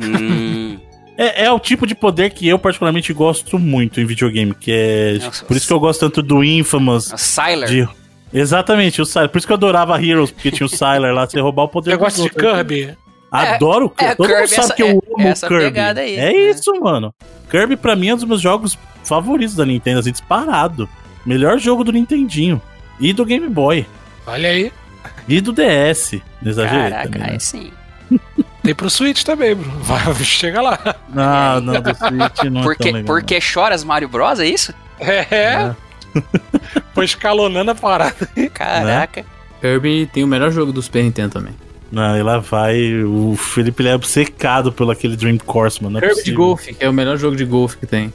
[0.02, 0.78] hum.
[1.16, 5.20] É, é o tipo de poder que eu particularmente gosto muito em videogame, que é.
[5.24, 7.14] Nossa, por isso que eu gosto tanto do Infamous.
[7.14, 7.70] A Sylar.
[7.70, 7.88] De...
[8.34, 9.30] Exatamente, o Sylar.
[9.30, 11.94] Por isso que eu adorava Heroes, porque tinha o Sylar lá, você roubar o poder
[11.94, 12.30] Eu gosto de.
[12.32, 12.98] Kirby.
[13.32, 14.12] Adoro o Kirby.
[14.12, 15.80] é, Todo mundo Kirby, sabe essa- que eu é- amo essa o Kirby.
[15.80, 16.34] aí, é né?
[16.50, 17.14] isso, mano.
[17.48, 20.90] Kirby pra mim é um dos meus jogos favoritos da Nintendo, assim, disparado.
[21.24, 22.60] Melhor jogo do Nintendinho.
[23.00, 23.86] E do Game Boy.
[24.26, 24.72] Olha aí.
[25.28, 26.20] E do DS.
[26.42, 27.30] Não exagerei Caraca, também, né?
[27.34, 27.72] aí sim.
[28.64, 29.78] Tem pro Switch também, Bruno.
[29.80, 30.80] Vai, chega lá.
[31.10, 33.06] Não, não, do Switch não é Porque, tão legal.
[33.16, 34.74] porque choras Mario Bros, é isso?
[35.00, 35.74] É.
[36.94, 38.16] Foi escalonando a parada.
[38.54, 39.26] Caraca.
[39.60, 41.54] Kirby tem o melhor jogo do Super Nintendo também.
[41.92, 43.04] Não, e lá vai.
[43.04, 45.94] O Felipe ele é obcecado pelo aquele Dream Course, mano.
[45.94, 46.46] não é Kirby de possível.
[46.46, 48.14] golfe, que é o melhor jogo de golfe que tem.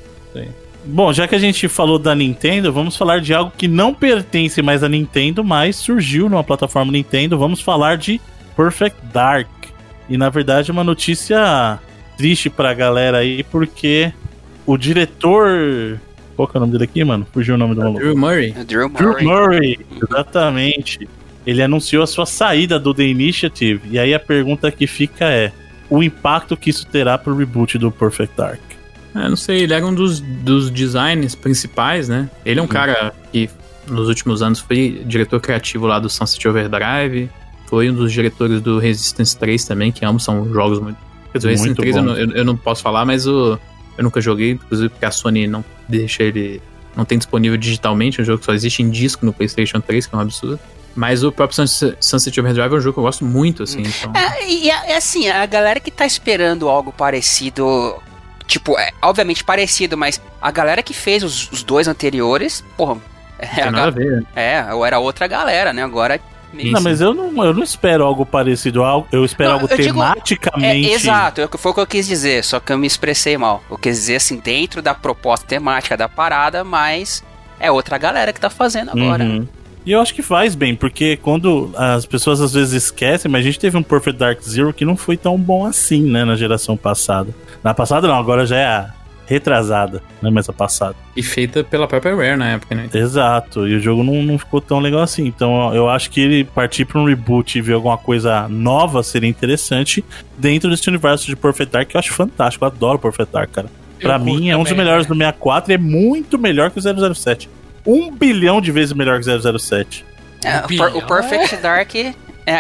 [0.91, 4.63] Bom, já que a gente falou da Nintendo, vamos falar de algo que não pertence
[4.63, 7.37] mais à Nintendo, mas surgiu numa plataforma Nintendo.
[7.37, 8.19] Vamos falar de
[8.57, 9.49] Perfect Dark.
[10.09, 11.79] E na verdade é uma notícia
[12.17, 14.11] triste pra galera aí, porque
[14.65, 16.01] o diretor
[16.35, 17.27] Qual que é o nome dele aqui, mano?
[17.35, 18.01] Fugiu o nome do maluco.
[18.01, 18.53] Drew Murray.
[18.53, 19.25] Drew Drew Murray.
[19.25, 21.07] Murray, exatamente.
[21.47, 23.83] Ele anunciou a sua saída do The Initiative.
[23.91, 25.53] E aí a pergunta que fica é:
[25.91, 28.78] o impacto que isso terá pro reboot do Perfect Dark?
[29.15, 32.31] É, não sei, ele era um dos, dos designs principais, né?
[32.45, 33.49] Ele é um cara que
[33.87, 37.31] nos últimos anos foi diretor criativo lá do Sunset Overdrive,
[37.67, 40.99] foi um dos diretores do Resistance 3 também, que ambos são jogos muito.
[41.33, 42.09] Quer dizer, o Resistance Muito 3 eu bom.
[42.09, 43.59] não, eu, eu não posso falar, mas o,
[43.97, 46.63] eu nunca joguei, inclusive porque a Sony não deixa ele.
[46.97, 50.07] não tem disponível digitalmente, é um jogo que só existe em disco no PlayStation 3,
[50.07, 50.59] que é um absurdo.
[50.95, 53.83] Mas o próprio Sunset Sunset Overdrive é um jogo que eu gosto muito, assim.
[53.83, 57.95] Então, É, e é, é assim, a galera que tá esperando algo parecido.
[58.49, 62.97] Tipo, é obviamente parecido, mas a galera que fez os, os dois anteriores, porra.
[63.39, 64.27] É, não a nada a ver.
[64.35, 65.85] é, ou era outra galera, né?
[65.85, 66.19] Agora.
[66.51, 66.85] Sim, não, sim.
[66.85, 68.83] mas eu não, eu não espero algo parecido.
[69.13, 70.89] Eu espero Não, algo eu digo- É, tematicamente.
[70.91, 73.63] exato, eu- foi o que eu quis dizer, só que eu me expressei mal.
[73.71, 77.23] Eu quis dizer assim, dentro da proposta temática da parada, mas
[77.61, 79.23] é outra galera que tá fazendo agora.
[79.25, 79.47] Uhum.
[79.89, 83.45] E eu acho que faz bem, porque quando as pessoas às vezes esquecem, mas a
[83.45, 86.77] gente teve um Perfect Dark Zero que não foi tão bom assim, né, na geração
[86.77, 87.35] passada.
[87.65, 88.91] Na passada não, agora já é a
[89.27, 90.95] retrasada, não é mais a passada.
[91.17, 92.87] E feita pela própria Rare na época, né?
[92.93, 95.25] Exato, e o jogo não, não ficou tão legal assim.
[95.27, 99.31] Então eu acho que ele partir pra um reboot e ver alguma coisa nova seria
[99.31, 100.05] interessante
[100.37, 102.63] dentro desse universo de Perfect Dark, que eu acho fantástico.
[102.63, 103.71] Eu adoro Perfect Dark, cara.
[103.99, 105.15] Pra Eu mim é um dos melhores né?
[105.15, 107.49] do 64 e é muito melhor que o 007.
[107.91, 110.05] Um bilhão de vezes melhor que o 007.
[110.45, 110.93] É, o, bilhão.
[110.93, 112.15] Per- o Perfect Dark é,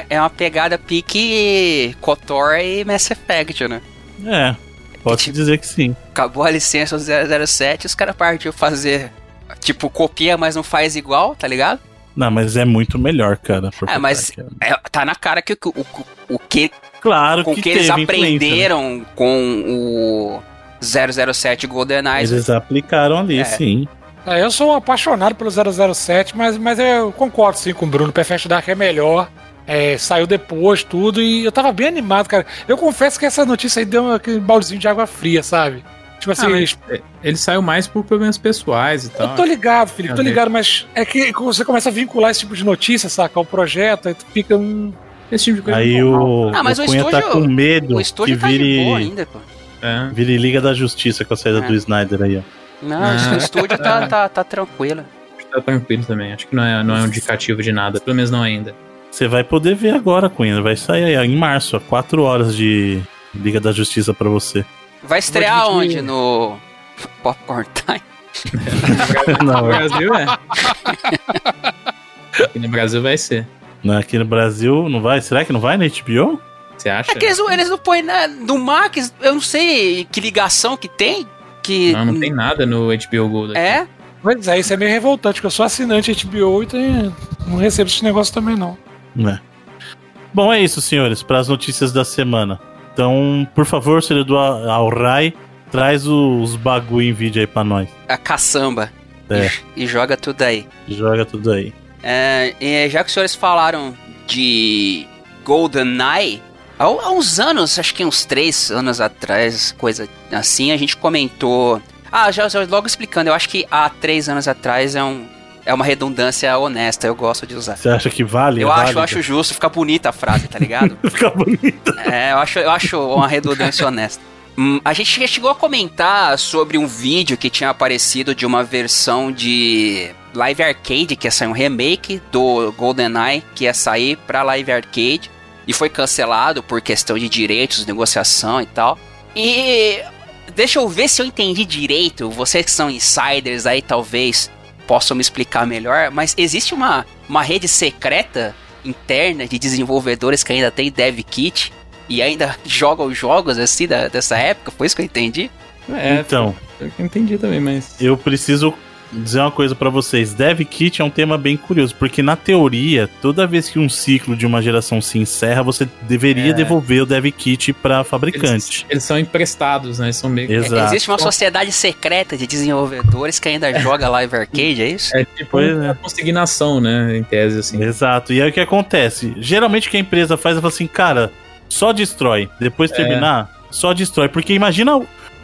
[0.08, 3.80] é uma pegada pique KOTOR e Mass Effect, né?
[4.26, 4.56] É,
[5.02, 5.94] pode tipo- dizer que sim.
[6.10, 9.12] Acabou a licença do 007, os caras partiu fazer.
[9.60, 11.80] Tipo, copia, mas não faz igual, tá ligado?
[12.16, 13.70] Não, mas é muito melhor, cara.
[13.70, 14.50] Perfect É, mas Dark.
[14.60, 15.86] é, tá na cara que o, o,
[16.34, 16.70] o que,
[17.00, 18.02] Claro com que, que eles né?
[18.02, 20.42] aprenderam com o
[20.82, 22.24] 007 GoldenEye.
[22.24, 23.44] Eles aplicaram ali, É.
[23.44, 23.86] sim.
[24.30, 25.50] É, eu sou um apaixonado pelo
[25.94, 28.12] 007, mas, mas eu concordo sim com o Bruno.
[28.12, 29.28] Perfect Dark é melhor.
[29.70, 32.46] é, saiu depois, tudo, e eu tava bem animado, cara.
[32.66, 35.84] Eu confesso que essa notícia aí deu um- aquele baldezinho de água fria, sabe?
[36.18, 36.78] Tipo assim, Ah, mas
[37.22, 39.28] ele saiu mais por problemas pessoais e tal.
[39.28, 42.40] eu tô ligado, Felipe, tô ligado, mas é que quando você começa a vincular esse
[42.40, 44.90] tipo de notícia, saca, ao projeto, aí tu fica um.
[45.30, 48.02] Esse tipo de coisa Aí o, Ah, mas o o Cunha tá com medo O
[48.02, 49.38] que tá de boa vire, ainda, pô.
[49.82, 50.08] É.
[50.14, 51.68] vire Liga da Justiça com a saída É.
[51.68, 52.57] do Snyder aí, ó.
[52.82, 53.34] Não, Ah.
[53.34, 55.04] o estúdio tá, tá, tá tranquilo.
[55.52, 56.32] Tá tranquilo também.
[56.32, 57.98] Acho que não é, não é um indicativo de nada.
[58.00, 58.74] Pelo menos não ainda.
[59.10, 60.60] Você vai poder ver agora, Cunha.
[60.60, 63.00] Vai sair aí ó, em março, ó, 4 horas de
[63.34, 64.64] Liga da Justiça pra você.
[65.02, 66.02] Vai estrear onde?
[66.02, 66.58] No
[67.22, 68.02] Popcorn Time?
[69.44, 70.26] Não, No Brasil é.
[72.44, 73.46] Aqui no Brasil vai ser.
[73.82, 75.20] não, aqui no Brasil não vai?
[75.20, 76.40] Será que não vai na HBO?
[76.76, 77.10] Você acha?
[77.12, 80.88] É que eles, eles não põem na, no Max, eu não sei que ligação que
[80.88, 81.26] tem.
[81.68, 83.50] Que Não, não tem nada no HBO Gold.
[83.52, 83.60] aqui.
[83.60, 83.86] É?
[84.22, 87.14] Pois é, isso é meio revoltante, porque eu sou assinante HBO e tem-
[87.46, 88.76] não recebo esse negócio também, não.
[89.14, 89.38] Né.
[90.32, 92.58] Bom, é isso, senhores, para as notícias da semana.
[92.92, 95.32] Então, por favor, senhor do Alrai,
[95.70, 97.88] traz os bagulho em vídeo aí pra nós.
[98.08, 98.90] A caçamba.
[99.30, 99.50] É.
[99.76, 100.66] E, e joga tudo aí.
[100.88, 101.72] Joga tudo aí.
[102.02, 103.94] É, e já que os senhores falaram
[104.26, 105.06] de
[105.44, 106.42] GoldenEye,
[106.78, 111.80] há, há uns anos, acho que uns três anos atrás, coisa assim, a gente comentou.
[112.10, 115.26] Ah, já, já logo explicando, eu acho que há três anos atrás é, um,
[115.66, 117.76] é uma redundância honesta, eu gosto de usar.
[117.76, 118.62] Você acha que vale?
[118.62, 120.96] Eu É acho, eu acho justo, fica bonita a frase, tá ligado?
[121.10, 121.94] Fica bonito.
[122.10, 124.22] É, eu acho, eu acho uma redundância honesta.
[124.56, 129.30] Hum, a gente chegou a comentar sobre um vídeo que tinha aparecido de uma versão
[129.30, 134.72] de Live Arcade, que ia sair um remake do GoldenEye, que ia sair pra Live
[134.72, 135.30] Arcade,
[135.68, 138.98] e foi cancelado por questão de direitos, negociação e tal.
[139.36, 140.00] E
[140.56, 144.50] deixa eu ver se eu entendi direito, vocês que são insiders aí talvez
[144.86, 150.70] possam me explicar melhor, mas existe uma, uma rede secreta interna de desenvolvedores que ainda
[150.70, 151.70] tem dev kit
[152.08, 155.50] e ainda jogam jogos assim da, dessa época, foi isso que eu entendi?
[155.90, 158.00] É, Então, eu entendi também, mas.
[158.00, 158.72] eu preciso
[159.12, 160.34] dizer uma coisa pra vocês.
[160.34, 164.36] Dev Kit é um tema bem curioso, porque na teoria, toda vez que um ciclo
[164.36, 166.52] de uma geração se encerra, você deveria É.
[166.52, 168.86] devolver o Dev Kit pra Eles, fabricante.
[168.88, 170.06] eles são emprestados, né?
[170.06, 170.50] Eles são meio.
[170.52, 170.86] Exato.
[170.94, 175.16] Existe uma sociedade secreta de desenvolvedores que ainda joga Live Arcade, é isso?
[175.16, 175.94] É tipo Pois uma é.
[175.94, 177.16] consignação, né?
[177.16, 177.82] Em tese, assim.
[177.82, 178.32] Exato.
[178.32, 179.34] E aí o que acontece?
[179.38, 181.32] Geralmente o que a empresa faz é falar assim, cara,
[181.68, 182.48] só destrói.
[182.60, 182.94] Depois É.
[182.94, 184.28] terminar, só destrói.
[184.28, 185.00] Porque imagina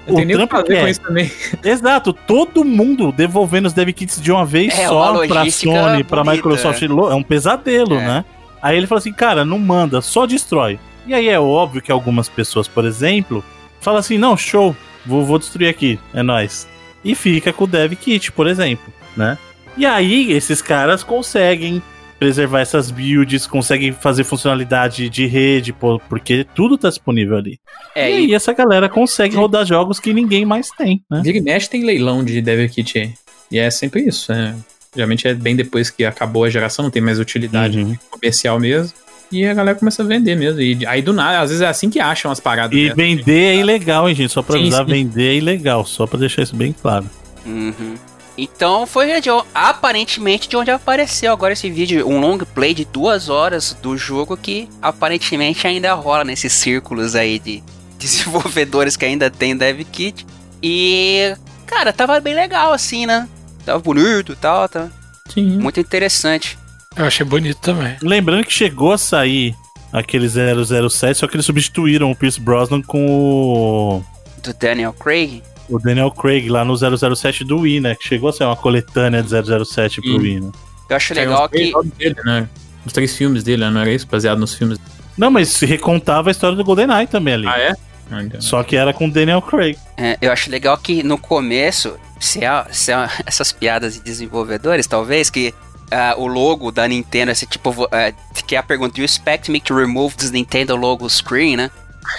[0.06, 0.90] o, Não o o que que com é.
[0.90, 1.30] isso também.
[1.64, 6.04] Exato, todo mundo devolvendo os dev kits de uma vez É, só uma pra Sony,
[6.04, 6.82] pra bonita, Microsoft.
[6.82, 8.06] É um pesadelo, É.
[8.06, 8.24] né?
[8.62, 10.78] Aí ele fala assim, cara, não manda, só destrói.
[11.06, 13.44] E aí é óbvio que algumas pessoas, por exemplo,
[13.80, 14.74] falam assim, não, show,
[15.04, 16.66] vou, vou destruir aqui, é nóis.
[17.04, 19.36] e fica com o Dev Kit, por exemplo, né?
[19.76, 21.82] E aí esses caras conseguem
[22.24, 27.58] preservar essas builds, conseguem fazer funcionalidade de rede, pô, porque tudo tá disponível ali.
[27.94, 31.20] É, e e essa galera consegue rodar jogos que ninguém mais tem, né?
[31.22, 33.12] Vira e mexe tem leilão de Devil Kit aí.
[33.52, 34.32] E é sempre isso.
[34.32, 34.54] É.
[34.96, 37.94] Geralmente é bem depois que acabou a geração, não tem mais utilidade Uhum.
[38.10, 38.94] comercial mesmo.
[39.30, 40.60] E a galera começa a vender mesmo.
[40.62, 42.74] E aí do nada, às vezes é assim que acham as paradas.
[42.76, 42.96] E dessas.
[42.96, 44.32] vender é ilegal, hein, gente?
[44.32, 44.92] Só pra Sim, avisar, sim.
[44.92, 47.04] vender é ilegal, só pra deixar isso bem claro.
[47.44, 47.96] Uhum.
[48.36, 53.28] Então foi de, aparentemente de onde apareceu agora esse vídeo, um long play de duas
[53.28, 57.62] horas do jogo que aparentemente ainda rola nesses círculos aí de
[57.98, 60.26] desenvolvedores que ainda tem Dev Kit.
[60.62, 61.34] E,
[61.66, 63.28] cara, tava bem legal assim, né?
[63.64, 64.90] Tava bonito e tal, tá
[65.32, 65.58] Sim.
[65.58, 66.58] muito interessante.
[66.96, 67.96] Eu achei bonito também.
[68.02, 69.54] Lembrando que chegou a sair
[69.92, 74.04] aquele 007, só que eles substituíram o Pierce Brosnan com o,
[74.42, 75.42] Do Daniel Craig.
[75.68, 77.94] O Daniel Craig lá no 007 do Wii, né?
[77.94, 80.18] Que chegou a ser uma coletânea de 007 pro Sim.
[80.18, 80.52] Wii, né?
[80.88, 81.72] Eu acho legal que.
[81.96, 82.48] dele, né?
[82.84, 83.70] Os três filmes dele, né?
[83.70, 84.06] não era isso?
[84.06, 84.78] Baseado nos filmes.
[85.16, 87.46] Não, mas se recontava a história do GoldenEye também ali.
[87.46, 87.72] Ah, é?
[88.10, 88.40] Ah.
[88.40, 89.78] Só que era com o Daniel Craig.
[89.96, 94.86] É, eu acho legal que no começo, se é, se é essas piadas de desenvolvedores,
[94.86, 95.54] talvez, que
[95.90, 98.12] ah, o logo da Nintendo, esse tipo, ah,
[98.46, 101.70] que é a pergunta, do you expect me to remove this Nintendo logo screen, né?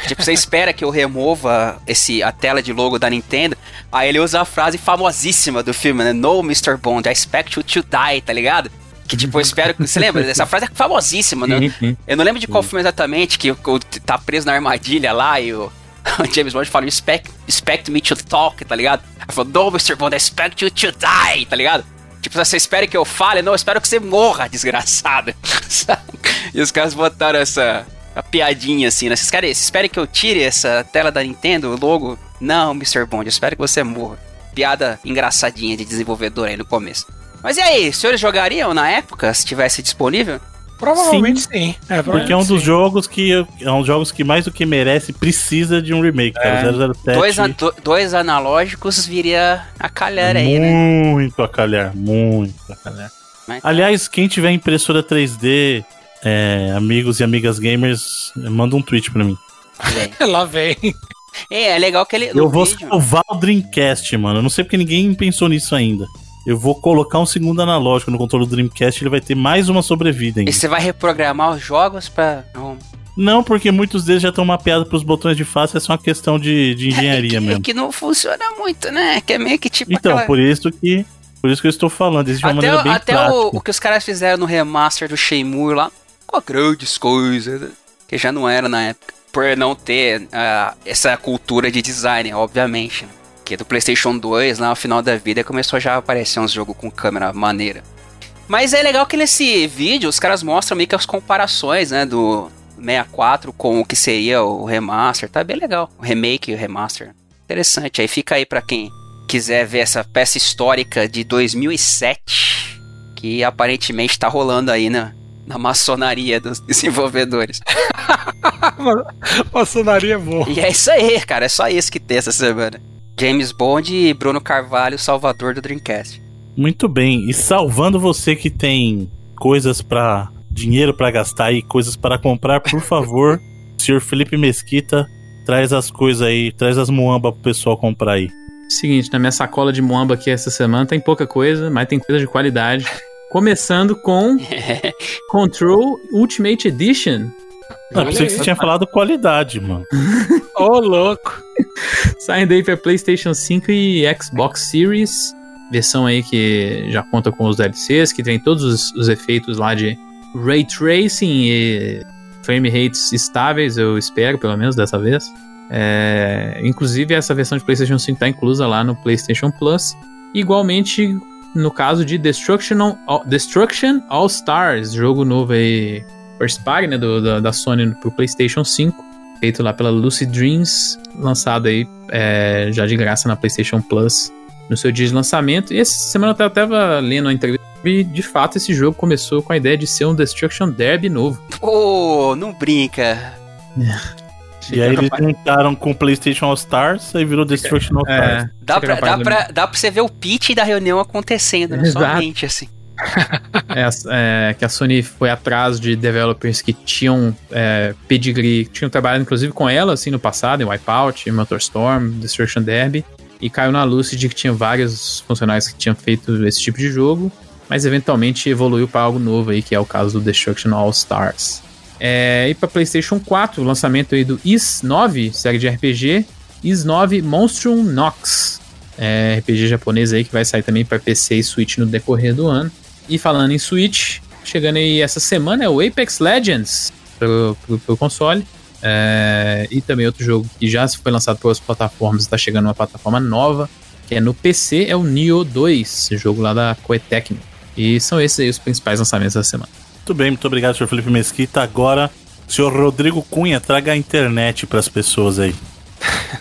[0.07, 3.57] Tipo, você espera que eu remova esse, a tela de logo da Nintendo?
[3.91, 6.13] Aí ele usa a frase famosíssima do filme, né?
[6.13, 6.77] No, Mr.
[6.77, 8.71] Bond, I expect you to die, tá ligado?
[9.07, 9.85] Que tipo, eu espero que.
[9.85, 10.27] Você lembra?
[10.29, 11.71] Essa frase é famosíssima, né?
[12.07, 13.53] Eu não lembro de qual filme exatamente, que
[14.03, 15.71] tá preso na armadilha lá e o,
[16.19, 19.03] o James Bond fala, expect, expect me to talk, tá ligado?
[19.19, 19.95] Aí falou, no, Mr.
[19.95, 21.85] Bond, I expect you to die, tá ligado?
[22.21, 23.43] Tipo, você espera que eu fale?
[23.43, 25.33] Não, eu espero que você morra, desgraçado.
[26.53, 29.15] E os caras botaram essa a piadinha assim, né?
[29.15, 32.17] Vocês querem, vocês esperem que eu tire essa tela da Nintendo, o logo?
[32.39, 33.05] Não, Mr.
[33.05, 34.17] Bond, eu espero que você morra.
[34.53, 37.05] Piada engraçadinha de desenvolvedor aí no começo.
[37.43, 40.39] Mas e aí, os senhores jogariam na época, se tivesse disponível?
[40.79, 41.73] Provavelmente sim.
[41.89, 44.65] É, Porque é um dos jogos que é um dos jogos que mais do que
[44.65, 46.69] merece precisa de um remake, cara.
[46.93, 47.17] 007.
[47.17, 50.69] Dois, a- do- dois analógicos viria a calhar aí, né?
[50.71, 53.09] muito a calhar, muito a calhar.
[53.47, 55.85] Mas- Aliás, quem tiver impressora 3D,
[56.25, 59.37] é, amigos e amigas gamers, manda um tweet pra mim.
[60.19, 60.25] É.
[60.25, 60.75] Lá vem.
[61.49, 62.31] É, é legal que ele.
[62.33, 64.39] Eu vou vídeo- salvar o Dreamcast, mano.
[64.39, 66.05] Eu não sei porque ninguém pensou nisso ainda.
[66.47, 69.81] Eu vou colocar um segundo analógico no controle do Dreamcast, ele vai ter mais uma
[69.81, 70.49] sobrevida ainda.
[70.49, 72.43] E você vai reprogramar os jogos pra.
[73.17, 73.43] Não.
[73.43, 76.75] Porque muitos deles já estão mapeados pros botões de face, é só uma questão de,
[76.75, 77.61] de engenharia é que, mesmo.
[77.61, 79.21] que não funciona muito, né?
[79.21, 79.91] Que é meio que tipo.
[79.93, 81.05] Então, aquela- por isso que.
[81.41, 83.49] Por isso que eu estou falando, existe de uma Até, maneira o- bem até o,
[83.57, 85.91] o que os caras fizeram no remaster do Shenmue lá,
[86.41, 87.69] com grandes coisas, né?
[88.07, 89.13] que já não era na época.
[89.31, 93.05] Por não ter ah, essa cultura de design, obviamente.
[93.05, 93.11] né?
[93.43, 96.75] Que do PlayStation 2, lá no final da vida, começou já a aparecer uns jogos
[96.77, 97.83] com câmera maneira.
[98.47, 102.49] Mas é legal que nesse vídeo os caras mostram meio que as comparações, né, do
[102.77, 105.29] 64 com o que seria o remaster.
[105.29, 105.89] Tá bem legal.
[105.97, 107.13] O remake e o remaster.
[107.43, 108.01] Interessante.
[108.01, 108.89] Aí fica aí pra quem
[109.27, 112.79] quiser ver essa peça histórica de 2007,
[113.15, 115.13] que aparentemente tá rolando aí na,
[115.45, 117.59] na maçonaria dos desenvolvedores.
[119.53, 120.45] Maçonaria é bom.
[120.47, 121.45] E é isso aí, cara.
[121.45, 122.81] É só isso que tem essa semana.
[123.19, 126.21] James Bond e Bruno Carvalho, salvador do Dreamcast.
[126.55, 127.29] Muito bem.
[127.29, 130.29] E salvando você que tem coisas pra.
[130.49, 133.39] dinheiro pra gastar e coisas para comprar, por favor,
[133.77, 135.05] senhor Felipe Mesquita,
[135.45, 138.29] traz as coisas aí, traz as muamba pro pessoal comprar aí.
[138.69, 142.19] Seguinte, na minha sacola de Moamba aqui essa semana tem pouca coisa, mas tem coisa
[142.19, 142.85] de qualidade.
[143.29, 144.37] Começando com
[145.29, 147.29] Control Ultimate Edition.
[147.91, 149.85] Não, Olha pensei que você tinha falado qualidade, mano.
[150.55, 151.41] Ô, louco.
[152.19, 155.33] Saindo aí para PlayStation 5 e Xbox Series.
[155.71, 159.73] Versão aí que já conta com os DLCs, que tem todos os, os efeitos lá
[159.73, 159.97] de
[160.35, 162.05] Ray Tracing e
[162.43, 165.25] frame rates estáveis, eu espero, pelo menos dessa vez.
[165.69, 169.97] É, inclusive, essa versão de PlayStation 5 está inclusa lá no PlayStation Plus.
[170.33, 171.17] Igualmente,
[171.55, 176.03] no caso de Destruction, All- Destruction All Stars, jogo novo aí,
[176.37, 179.03] First Party, né, do, da, da Sony pro PlayStation 5,
[179.39, 184.31] feito lá pela Lucid Dreams, lançado aí é, já de graça na PlayStation Plus
[184.69, 185.73] no seu dia de lançamento.
[185.73, 189.53] E essa semana eu tava lendo uma entrevista e de fato esse jogo começou com
[189.53, 191.39] a ideia de ser um Destruction Derby novo.
[191.59, 193.33] Pô, não brinca.
[194.71, 198.43] E aí eles juntaram com o PlayStation All Stars e virou Destruction All Stars.
[198.43, 201.77] É, Dá pra, dá, de pra, dá pra você ver o pitch da reunião acontecendo
[201.77, 202.17] na sua Exato.
[202.19, 202.67] mente, assim.
[203.67, 203.89] É,
[204.49, 209.21] é, que a Sony foi atrás de developers que tinham é, pedigree, que tinham trabalhado
[209.21, 213.03] inclusive com ela assim no passado, em Wipeout, em Motorstorm, Destruction Derby,
[213.41, 216.89] E caiu na luz de que tinha vários funcionários que tinham feito esse tipo de
[216.89, 217.29] jogo,
[217.67, 221.61] mas eventualmente evoluiu para algo novo aí, que é o caso do Destruction All Stars.
[221.99, 226.25] É, e para PlayStation 4, o lançamento aí do Is 9, série de RPG,
[226.63, 228.59] Is 9 Monstrum Nox,
[228.97, 232.47] é, RPG japonês aí que vai sair também para PC e Switch no decorrer do
[232.47, 232.71] ano.
[233.07, 237.97] E falando em Switch, chegando aí essa semana é o Apex Legends pro, pro, pro
[237.97, 238.45] console.
[238.81, 243.19] É, e também outro jogo que já foi lançado outras plataformas, está chegando uma plataforma
[243.19, 243.69] nova,
[244.07, 247.39] que é no PC, é o Nioh 2, jogo lá da Koei Tecmo.
[247.75, 249.69] E são esses aí os principais lançamentos da semana.
[250.05, 251.63] Muito bem, muito obrigado, senhor Felipe Mesquita.
[251.63, 252.11] Agora,
[252.47, 255.55] senhor Rodrigo Cunha, traga a internet para as pessoas aí.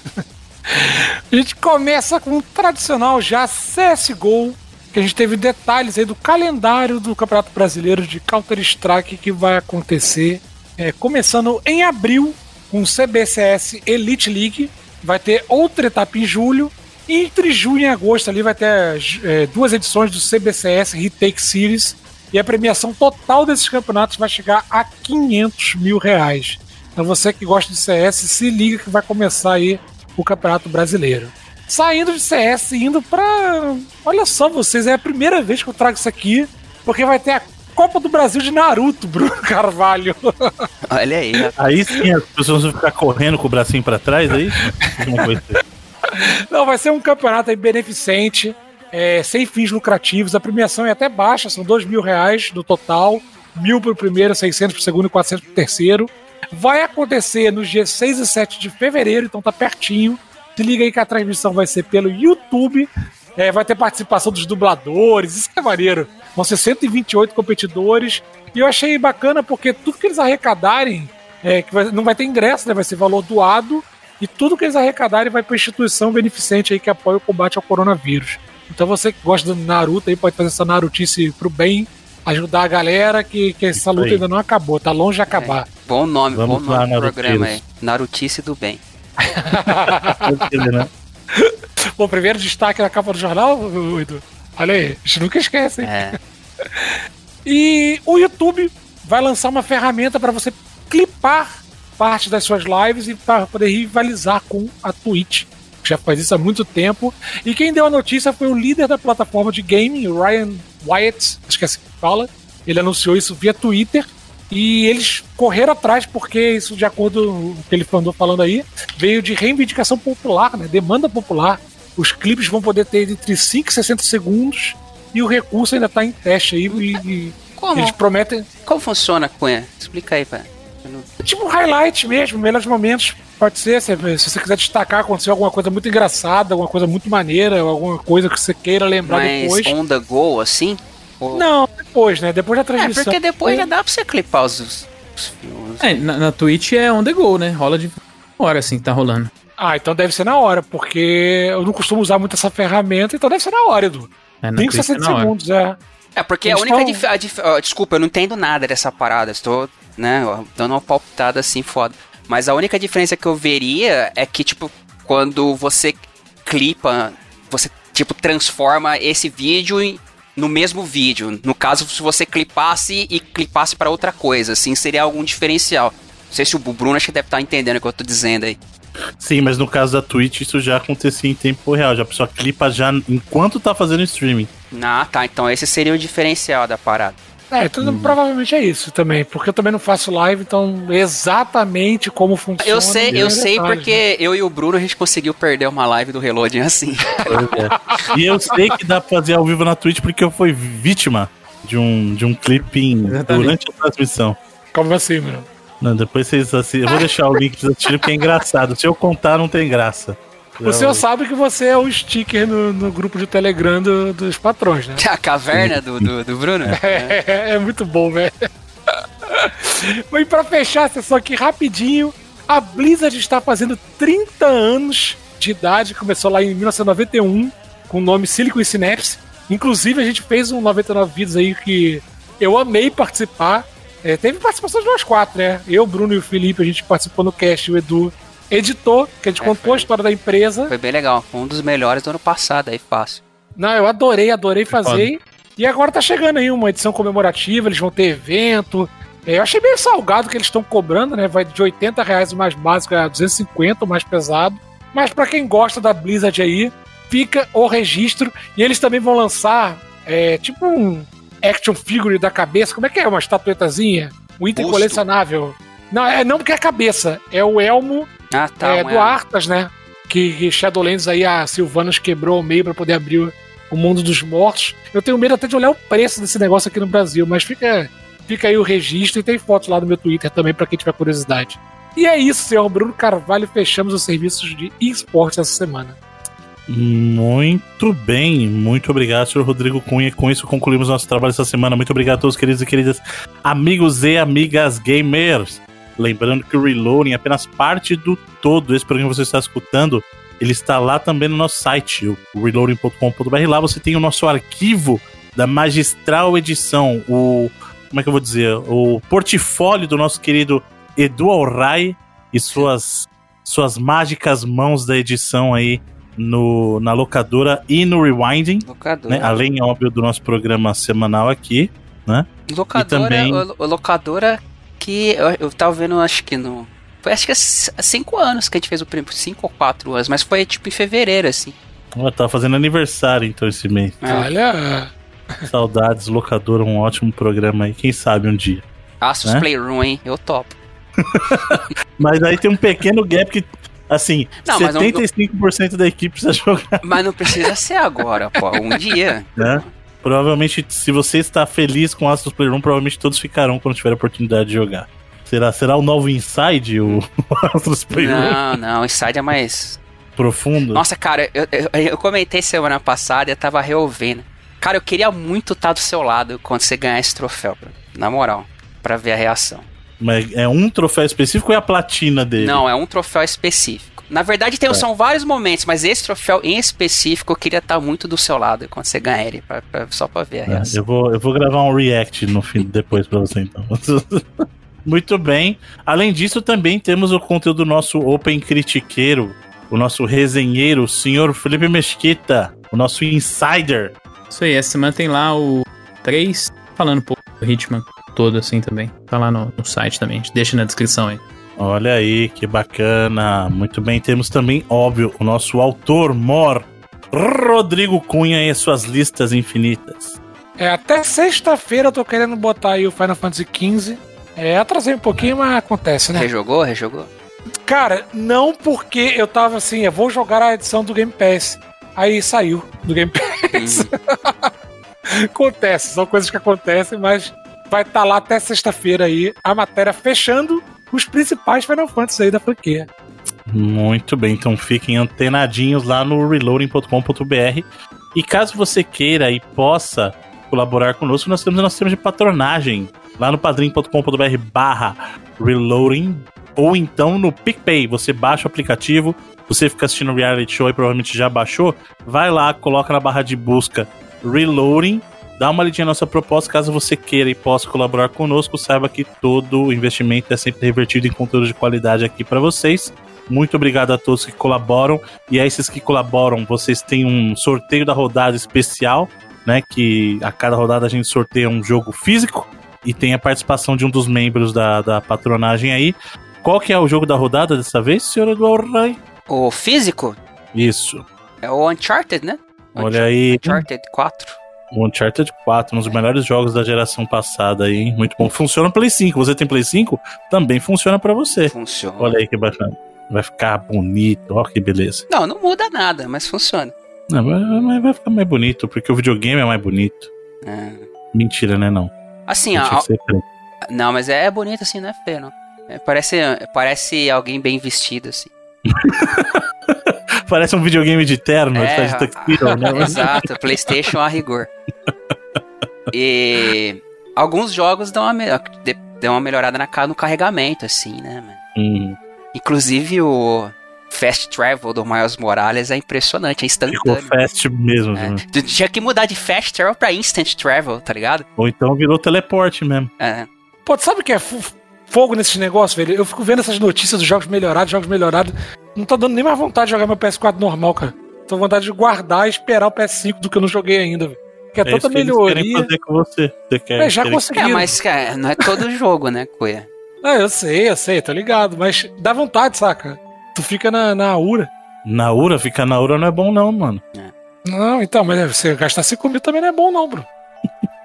[1.32, 4.54] a gente começa com o tradicional já CSGO,
[4.92, 9.56] que a gente teve detalhes aí do calendário do Campeonato Brasileiro de Counter-Strike que vai
[9.56, 10.42] acontecer
[10.76, 12.34] é, começando em abril
[12.70, 14.70] com o CBCS Elite League.
[15.02, 16.70] Vai ter outra etapa em julho.
[17.08, 18.66] E entre junho e agosto ali vai ter
[19.24, 22.03] é, duas edições do CBCS Retake Series.
[22.34, 26.58] E a premiação total desses campeonatos vai chegar a 500 mil reais.
[26.92, 29.78] Então você que gosta de CS, se liga que vai começar aí
[30.16, 31.28] o Campeonato Brasileiro.
[31.68, 33.76] Saindo de CS, indo pra.
[34.04, 36.48] Olha só vocês, é a primeira vez que eu trago isso aqui,
[36.84, 40.16] porque vai ter a Copa do Brasil de Naruto, Bruno Carvalho.
[40.90, 41.32] Olha aí.
[41.32, 41.52] Né?
[41.56, 44.50] Aí sim as pessoas vão ficar correndo com o bracinho pra trás, aí?
[46.50, 48.54] Não, vai ser um campeonato aí beneficente,
[48.96, 50.36] é, sem fins lucrativos.
[50.36, 53.20] A premiação é até baixa, são dois mil reais no total.
[53.56, 56.08] Mil pro primeiro, 600 pro segundo e 400 pro terceiro.
[56.52, 60.16] Vai acontecer nos dias 6 e 7 de fevereiro, então tá pertinho.
[60.56, 62.88] Se liga aí que a transmissão vai ser pelo YouTube.
[63.36, 66.06] É, vai ter participação dos dubladores, isso é maneiro.
[66.36, 68.22] Vão ser 128 competidores.
[68.54, 71.10] E eu achei bacana porque tudo que eles arrecadarem,
[71.42, 72.74] é, que vai, não vai ter ingresso, né?
[72.74, 73.82] Vai ser valor doado.
[74.20, 77.62] E tudo que eles arrecadarem vai para instituição beneficente aí que apoia o combate ao
[77.62, 78.38] coronavírus.
[78.74, 81.86] Então você que gosta do Naruto aí pode fazer essa Narutice pro bem,
[82.26, 85.62] ajudar a galera que, que essa luta ainda não acabou, tá longe de acabar.
[85.62, 87.62] É, bom nome, Vamos bom nome do programa aí.
[87.80, 88.80] Narutice do bem.
[91.96, 93.60] Bom, primeiro destaque na capa do jornal,
[94.00, 94.20] Edu.
[94.56, 95.88] Olha aí, a gente nunca esquece, hein?
[95.88, 96.18] É.
[97.46, 98.70] e o YouTube
[99.04, 100.52] vai lançar uma ferramenta para você
[100.90, 101.62] clipar
[101.96, 105.44] parte das suas lives e para poder rivalizar com a Twitch.
[105.84, 107.12] Já faz isso há muito tempo.
[107.44, 110.50] E quem deu a notícia foi o líder da plataforma de gaming, o Ryan
[110.86, 112.28] Wyatt, acho que é assim que fala.
[112.66, 114.04] Ele anunciou isso via Twitter.
[114.50, 118.64] E eles correram atrás, porque isso, de acordo com o que ele andou falando aí,
[118.96, 120.68] veio de reivindicação popular, né?
[120.68, 121.60] demanda popular.
[121.96, 124.74] Os clipes vão poder ter entre 5 e 60 segundos
[125.14, 126.66] e o recurso ainda está em teste aí.
[126.66, 127.80] E, Como?
[127.80, 128.44] Eles prometem.
[128.64, 129.66] Como funciona, Cunha?
[129.78, 130.42] Explica aí, pai.
[131.22, 133.14] Tipo highlight mesmo, melhores momentos.
[133.38, 137.10] Pode ser, se, se, você quiser destacar, aconteceu alguma coisa muito engraçada, alguma coisa muito
[137.10, 139.66] maneira, alguma coisa que você queira lembrar Mas depois.
[139.66, 140.76] on the go, assim?
[141.18, 141.36] Ou...
[141.36, 142.32] Não, depois, né?
[142.32, 143.02] Depois da transmissão.
[143.02, 144.86] É, porque depois já dá pra você clipar os, os
[145.40, 145.82] filmes.
[145.82, 147.50] É, na, na Twitch é on the go, né?
[147.50, 147.90] Rola de
[148.38, 149.30] hora assim que tá rolando.
[149.56, 153.30] Ah, então deve ser na hora, porque eu não costumo usar muito essa ferramenta, então
[153.30, 154.10] deve ser na hora, Edu.
[154.42, 155.76] É, 5, 60 é segundos, é.
[156.16, 159.30] É, porque Eles a única dif dif Desculpa, eu não entendo nada dessa parada.
[159.32, 160.22] Estou, né,
[160.56, 161.94] dando uma palpitada assim foda.
[162.28, 164.70] Mas a única diferença que eu veria é que, tipo,
[165.04, 165.94] quando você
[166.44, 167.12] clipa,
[167.50, 169.98] você, tipo, transforma esse vídeo em,
[170.36, 171.38] no mesmo vídeo.
[171.44, 175.92] No caso, se você clipasse e clipasse para outra coisa, assim, seria algum diferencial.
[176.26, 178.44] Não sei se o Bruno acho que deve estar entendendo o que eu tô dizendo
[178.44, 178.58] aí.
[179.18, 181.96] Sim, mas no caso da Twitch isso já acontecia em tempo real.
[181.96, 184.48] Já a pessoa clipa já enquanto tá fazendo streaming.
[184.82, 185.24] Ah, tá.
[185.24, 187.14] Então esse seria o diferencial da parada.
[187.54, 188.00] É, tudo hum.
[188.00, 192.68] provavelmente é isso também, porque eu também não faço live, então exatamente como funciona.
[192.70, 194.16] Eu sei, eu sei porque né?
[194.18, 196.96] eu e o Bruno a gente conseguiu perder uma live do Reloading assim.
[197.24, 198.18] É.
[198.18, 201.30] E eu sei que dá pra fazer ao vivo na Twitch porque eu fui vítima
[201.64, 204.36] de um, de um clipping durante a transmissão.
[204.72, 205.42] Como assim, meu?
[205.80, 206.82] Não, depois vocês assistem.
[206.82, 208.74] Eu vou deixar o link pra vocês assistirem porque é engraçado.
[208.74, 210.16] Se eu contar, não tem graça.
[210.60, 214.38] O senhor sabe que você é o sticker no, no grupo de Telegram do, dos
[214.38, 214.94] patrões, né?
[215.08, 216.64] A caverna do, do, do Bruno?
[216.82, 218.32] É, é, é muito bom, velho.
[220.12, 222.14] e pra fechar a sessão aqui rapidinho,
[222.46, 227.50] a Blizzard está fazendo 30 anos de idade, começou lá em 1991,
[227.88, 229.18] com o nome Silicon Synapse.
[229.50, 232.02] Inclusive, a gente fez um 99 vídeos aí que
[232.40, 233.66] eu amei participar.
[234.02, 235.60] É, teve participação de nós quatro, né?
[235.66, 238.12] Eu, Bruno e o Felipe, a gente participou no cast, o Edu
[238.56, 240.66] editor, que a gente é, contou foi, a história da empresa.
[240.66, 243.22] Foi bem legal, foi um dos melhores do ano passado, aí fácil.
[243.56, 245.20] Não, eu adorei, adorei fazer.
[245.56, 248.88] E agora tá chegando aí uma edição comemorativa, eles vão ter evento.
[249.26, 251.28] É, eu achei bem salgado que eles estão cobrando, né?
[251.28, 254.58] Vai de 80 reais o mais básico a 250, o mais pesado.
[254.92, 256.72] Mas para quem gosta da Blizzard aí,
[257.08, 258.32] fica o registro.
[258.56, 261.04] E eles também vão lançar, é, tipo um
[261.42, 262.74] action figure da cabeça.
[262.74, 263.06] Como é que é?
[263.06, 264.10] Uma estatuetazinha?
[264.40, 264.78] Um item Busto.
[264.78, 265.54] colecionável.
[265.92, 267.20] Não, é não porque é a cabeça.
[267.30, 268.74] É o elmo Ah, tá.
[268.76, 269.70] é, do Arthas, né?
[270.08, 273.32] Que, que Shadowlands aí a Sylvanas quebrou ao meio pra poder abrir o,
[273.70, 274.74] o mundo dos mortos.
[274.92, 277.88] Eu tenho medo até de olhar o preço desse negócio aqui no Brasil, mas fica,
[278.26, 280.92] fica aí o registro e tem fotos lá no meu Twitter também pra quem tiver
[280.92, 281.58] curiosidade.
[281.96, 283.48] E é isso, senhor Bruno Carvalho.
[283.48, 285.96] Fechamos os serviços de esportes essa semana.
[286.66, 290.10] Muito bem, muito obrigado, senhor Rodrigo Cunha.
[290.10, 291.76] Com isso concluímos nosso trabalho essa semana.
[291.76, 293.00] Muito obrigado a todos, queridos e queridas
[293.42, 295.60] amigos e amigas gamers.
[295.98, 298.74] Lembrando que o Reloading é apenas parte do todo.
[298.74, 300.02] Esse programa que você está escutando,
[300.40, 303.48] ele está lá também no nosso site, o reloading.com.br.
[303.48, 305.00] Lá você tem o nosso arquivo
[305.36, 307.50] da magistral edição, o
[307.88, 310.60] como é que eu vou dizer, o portfólio do nosso querido
[310.96, 311.96] Edu Alray
[312.32, 313.06] e suas
[313.44, 315.80] suas mágicas mãos da edição aí
[316.16, 319.14] no, na locadora e no Rewinding, Locadora.
[319.14, 319.22] né?
[319.22, 321.70] Além, óbvio, do nosso programa semanal aqui.
[322.56, 324.40] Locadora, E também- locadora
[324.78, 326.66] que eu, eu tava vendo, acho que no.
[327.02, 329.12] Foi acho que há c- há cinco anos que a gente fez o primeiro.
[329.14, 331.52] Cinco ou quatro anos, mas foi tipo em fevereiro, assim.
[331.96, 333.92] Ó, tá fazendo aniversário então esse mês.
[334.02, 334.12] É.
[334.12, 334.90] Olha,
[335.50, 337.74] Saudades, locadora, um ótimo programa aí.
[337.74, 338.62] Quem sabe um dia.
[339.00, 339.40] Asus Né?
[339.40, 340.00] Playroom, hein?
[340.04, 340.54] Eu topo.
[341.98, 343.44] Mas aí tem um pequeno gap que,
[343.88, 348.50] assim, Não, mas não- 75% da equipe precisa jogar, Mas não precisa ser agora, pô.
[348.56, 349.24] Um dia.
[349.36, 349.62] né?
[350.04, 354.50] Provavelmente, se você está feliz com Astros Playroom, provavelmente todos ficarão quando tiver a oportunidade
[354.50, 354.86] de jogar.
[355.24, 357.02] Será, será o novo Inside, o
[357.54, 359.80] Astros Playroom Não, não, Inside é mais.
[360.14, 360.74] profundo?
[360.74, 364.22] Nossa, cara, eu, eu, eu comentei semana passada e eu tava reouvindo.
[364.60, 367.56] Cara, eu queria muito estar do seu lado quando você ganhar esse troféu,
[367.96, 368.46] na moral,
[368.82, 369.60] pra ver a reação.
[369.98, 372.46] Mas é um troféu específico ou é a platina dele?
[372.46, 373.93] Não, é um troféu específico.
[374.10, 374.74] Na verdade, tem, Tá.
[374.74, 378.68] são vários momentos, mas esse troféu em específico eu queria estar muito do seu lado
[378.68, 380.80] quando você ganhar ele, pra- pra- só pra ver a É, reação.
[380.80, 383.64] eu, vou, eu vou gravar um react no fim depois pra você então.
[384.84, 385.58] Muito bem.
[385.86, 389.34] Além disso, também temos o conteúdo do nosso Open Critiqueiro,
[389.70, 393.92] o nosso resenheiro, o senhor Felipe Mesquita, o nosso insider.
[394.28, 395.62] Isso aí, essa semana tem lá o
[396.02, 397.82] 3 falando um pouco do Hitman
[398.14, 398.90] todo assim também.
[399.06, 401.18] Tá lá no, no site também, a gente deixa na descrição aí.
[401.56, 403.48] Olha aí, que bacana.
[403.50, 406.64] Muito bem, temos também, óbvio, o nosso autor mor,
[407.12, 410.20] Rodrigo Cunha e as suas listas infinitas.
[410.58, 413.96] é, até sexta-feira eu tô querendo botar aí o Final Fantasy XV.
[414.36, 416.18] É, atrasei um pouquinho, mas acontece, né?
[416.18, 416.62] Rejogou?
[416.62, 417.06] Rejogou?
[417.64, 421.58] Cara, não porque eu tava assim, eu vou jogar a edição do Game Pass.
[421.94, 423.86] Aí saiu do Game Pass.
[423.86, 427.32] Hum, Acontece, são coisas que acontecem, mas
[427.70, 430.62] vai estar lá até sexta-feira aí a matéria fechando
[430.92, 432.86] os principais Final Fantasy aí da franquia.
[433.52, 437.62] Muito bem, então fiquem antenadinhos lá no reloading.com.br.
[438.16, 440.14] E caso você queira e possa
[440.48, 444.96] colaborar conosco, nós temos nosso sistema de patronagem lá no padrim.com.br barra
[445.42, 446.16] reloading
[446.56, 447.86] ou então no PicPay.
[447.86, 449.14] Você baixa o aplicativo,
[449.48, 451.74] você fica assistindo o reality show e provavelmente já baixou,
[452.06, 453.86] vai lá, coloca na barra de busca
[454.22, 455.00] reloading,
[455.38, 459.04] dá uma lidinha na nossa proposta, caso você queira e possa colaborar conosco, saiba que
[459.04, 462.92] todo o investimento é sempre revertido em conteúdo de qualidade aqui para vocês.
[463.28, 465.00] Muito obrigado a todos que colaboram.
[465.30, 469.08] E a esses que colaboram, vocês têm um sorteio da rodada especial,
[469.46, 469.62] né?
[469.62, 472.46] Que a cada rodada a gente sorteia um jogo físico
[472.84, 475.94] e tem a participação de um dos membros da, da patronagem aí.
[476.42, 478.98] Qual que é o jogo da rodada dessa vez, senhor Eduardo Rai?
[479.26, 480.14] O físico
[480.54, 481.04] Isso.
[481.40, 482.38] é o Uncharted, né?
[482.74, 484.43] Olha aí, Uncharted 4.
[484.76, 487.94] O Uncharted 4, um dos melhores jogos da geração passada aí, hein?
[487.96, 488.28] Muito bom.
[488.28, 489.18] Funciona Play 5.
[489.24, 489.98] Você tem Play 5?
[490.30, 491.48] Também funciona pra você.
[491.48, 491.96] Funciona.
[491.98, 492.76] Olha aí que bacana.
[493.10, 495.06] Vai ficar bonito, ó que beleza.
[495.10, 496.72] Não, não muda nada, mas funciona.
[497.10, 500.08] Não, mas- vai ficar mais bonito, porque o videogame é mais bonito.
[500.46, 500.70] É.
[501.14, 501.70] Mentira, né?
[501.70, 501.90] Não.
[502.26, 502.80] Assim, a-
[503.70, 505.32] não, mas é bonito assim, não é feio, não.
[505.68, 506.16] É, parece,
[506.52, 508.28] parece alguém bem vestido, assim.
[510.28, 512.70] Parece um videogame de terno, É, tá de tuxedo, né?
[512.82, 514.46] Exato, PlayStation a rigor.
[515.92, 516.82] E
[517.14, 518.14] alguns jogos dão uma,
[519.00, 521.20] dão uma melhorada na, no carregamento, assim, né?
[521.20, 521.38] mano?
[521.56, 521.94] Hum,
[522.34, 523.48] Inclusive o
[523.90, 527.02] Fast Travel do Miles Morales é impressionante, é ficou instantâneo.
[527.02, 527.96] fast mesmo.
[527.96, 528.10] É.
[528.10, 528.16] né?
[528.32, 531.24] Tu Tinha que mudar de Fast Travel pra Instant Travel, tá ligado?
[531.36, 532.90] Ou então virou teleporte mesmo.
[532.98, 533.26] É.
[533.64, 534.18] Pô, tu sabe o que é
[534.86, 535.96] fogo nesses negócios, velho?
[535.98, 538.32] Eu fico vendo essas notícias dos jogos melhorados, jogos melhorados.
[538.76, 540.94] Não tô dando nem mais vontade de jogar meu PS4 normal, cara.
[541.28, 544.06] Tô com vontade de guardar e esperar o PS5 do que eu não joguei ainda,
[544.08, 544.18] velho.
[544.52, 545.58] Que é, É tanta que eles querem melhoria.
[545.62, 546.32] fazer com você.
[546.48, 547.48] Você quer, É, já quer- conseguiram.
[547.48, 549.66] É, mas cara, não é todo jogo, né, Coia?
[550.04, 551.56] Ah, eu sei, eu sei, tô ligado.
[551.56, 552.98] Mas dá vontade, saca?
[553.34, 554.48] Tu fica na, na aura.
[554.84, 556.80] Na URA, ficar na URA não é bom não, mano.
[556.96, 557.10] É.
[557.50, 560.06] Não, então, mas você gastar 5 mil também não é bom, não, Bruno.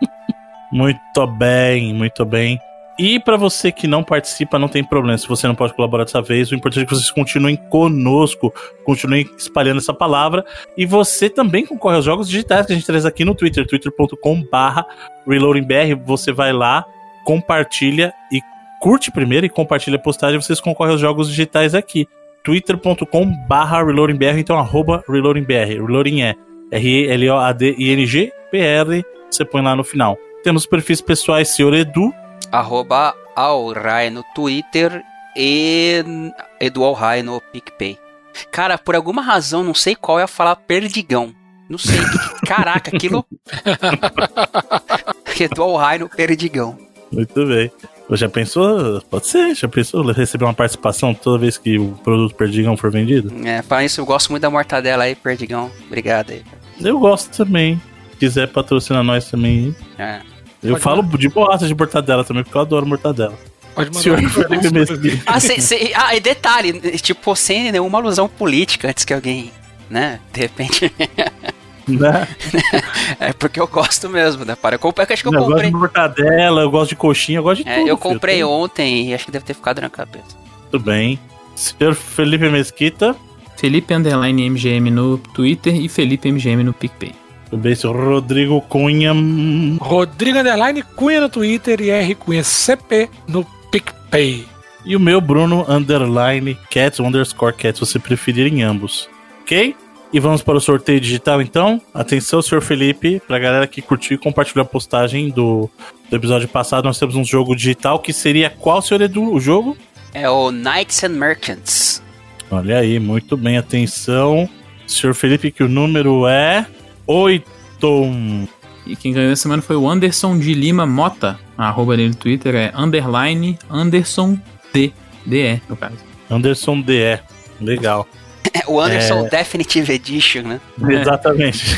[0.72, 2.60] Muito bem, muito bem.
[3.00, 5.18] E para você que não participa, não tem problema.
[5.18, 9.26] Se você não pode colaborar dessa vez, o importante é que vocês continuem conosco, continuem
[9.38, 10.44] espalhando essa palavra.
[10.76, 14.86] E você também concorre aos jogos digitais que a gente traz aqui no Twitter, twitter.com/barra
[15.26, 15.96] reloadingbr.
[16.06, 16.86] Você vai lá,
[17.24, 18.42] compartilha e
[18.82, 20.42] curte primeiro e compartilha a postagem.
[20.42, 22.06] Vocês concorrem aos jogos digitais aqui.
[22.44, 24.38] twitter.com/barra reloadingbr.
[24.38, 25.70] Então, arroba reloadingbr.
[25.70, 26.36] Reloading é
[26.70, 29.06] R-E-L-O-A-D-I-N-G-B-R.
[29.32, 30.18] Você põe lá no final.
[30.44, 32.14] Temos perfis pessoais, senhor Edu
[32.52, 33.16] arroba
[34.12, 35.04] no Twitter
[35.36, 36.04] e
[36.60, 37.98] Edu Alrai no PicPay.
[38.52, 41.34] Cara, por alguma razão, não sei qual, eu ia falar perdigão.
[41.70, 42.00] Não sei.
[42.46, 43.26] Caraca, aquilo.
[45.40, 46.78] Edu Alrai no perdigão.
[47.12, 47.72] Muito bem.
[48.12, 49.02] Já pensou?
[49.02, 53.32] Pode ser, já pensou receber uma participação toda vez que o produto Perdigão for vendido?
[53.48, 55.72] É, para isso eu gosto muito da mortadela aí, Perdigão.
[55.86, 56.44] Obrigado aí.
[56.82, 57.80] Eu gosto também.
[58.12, 59.76] Se quiser patrocinar nós também.
[59.98, 60.22] É.
[60.64, 61.18] Eu Pode falo mandar.
[61.18, 63.38] de boaça de mortadela também, porque eu adoro mortadela.
[63.74, 64.02] Pode mandar.
[64.02, 69.14] Senhor Felipe ah, cê, cê, ah, e detalhe, tipo, sem nenhuma alusão política antes que
[69.14, 69.52] alguém,
[69.90, 70.92] né, de repente...
[71.88, 72.28] Né?
[73.20, 74.56] é porque eu gosto mesmo, né?
[74.56, 75.68] Para eu comprei, acho que eu, eu comprei.
[75.68, 77.88] Eu gosto de mortadela, eu gosto de coxinha, eu gosto de é, tudo.
[77.88, 78.50] Eu comprei filho.
[78.50, 80.38] ontem e acho que deve ter ficado na cabeça.
[80.70, 81.20] Tudo bem.
[81.56, 83.16] Senhor Felipe Mesquita.
[83.58, 87.14] Felipe Underline MGM no Twitter e Felipe MGM no PicPay.
[87.50, 89.12] Tudo bem, seu Rodrigo Cunha.
[89.80, 94.46] Rodrigo Underline Cunha no Twitter e R Cunha CP no PicPay.
[94.86, 99.10] E o meu Bruno Underline Cats underscore Cats, você preferir em ambos.
[99.42, 99.76] Ok?
[100.12, 101.82] E vamos para o sorteio digital então.
[101.94, 105.70] Atenção, senhor Felipe, para a galera que curtiu e compartilhou a postagem do,
[106.10, 109.76] do episódio passado, nós temos um jogo digital que seria qual, senhor Edu, o jogo?
[110.14, 112.02] É o Knights and Merchants.
[112.50, 114.50] Olha aí, muito bem, atenção.
[114.88, 116.66] Senhor Felipe, que o número é
[117.10, 117.44] 8.
[118.86, 121.40] E quem ganhou essa semana foi o Anderson de Lima Mota.
[121.58, 124.38] A arroba dele no Twitter é underline Anderson
[124.72, 124.94] D.
[125.26, 125.98] DE, no caso.
[126.30, 127.20] Anderson DE.
[127.60, 128.08] Legal.
[128.68, 129.30] o Anderson é...
[129.30, 130.62] Definitive Edition, né?
[130.88, 131.76] Exatamente.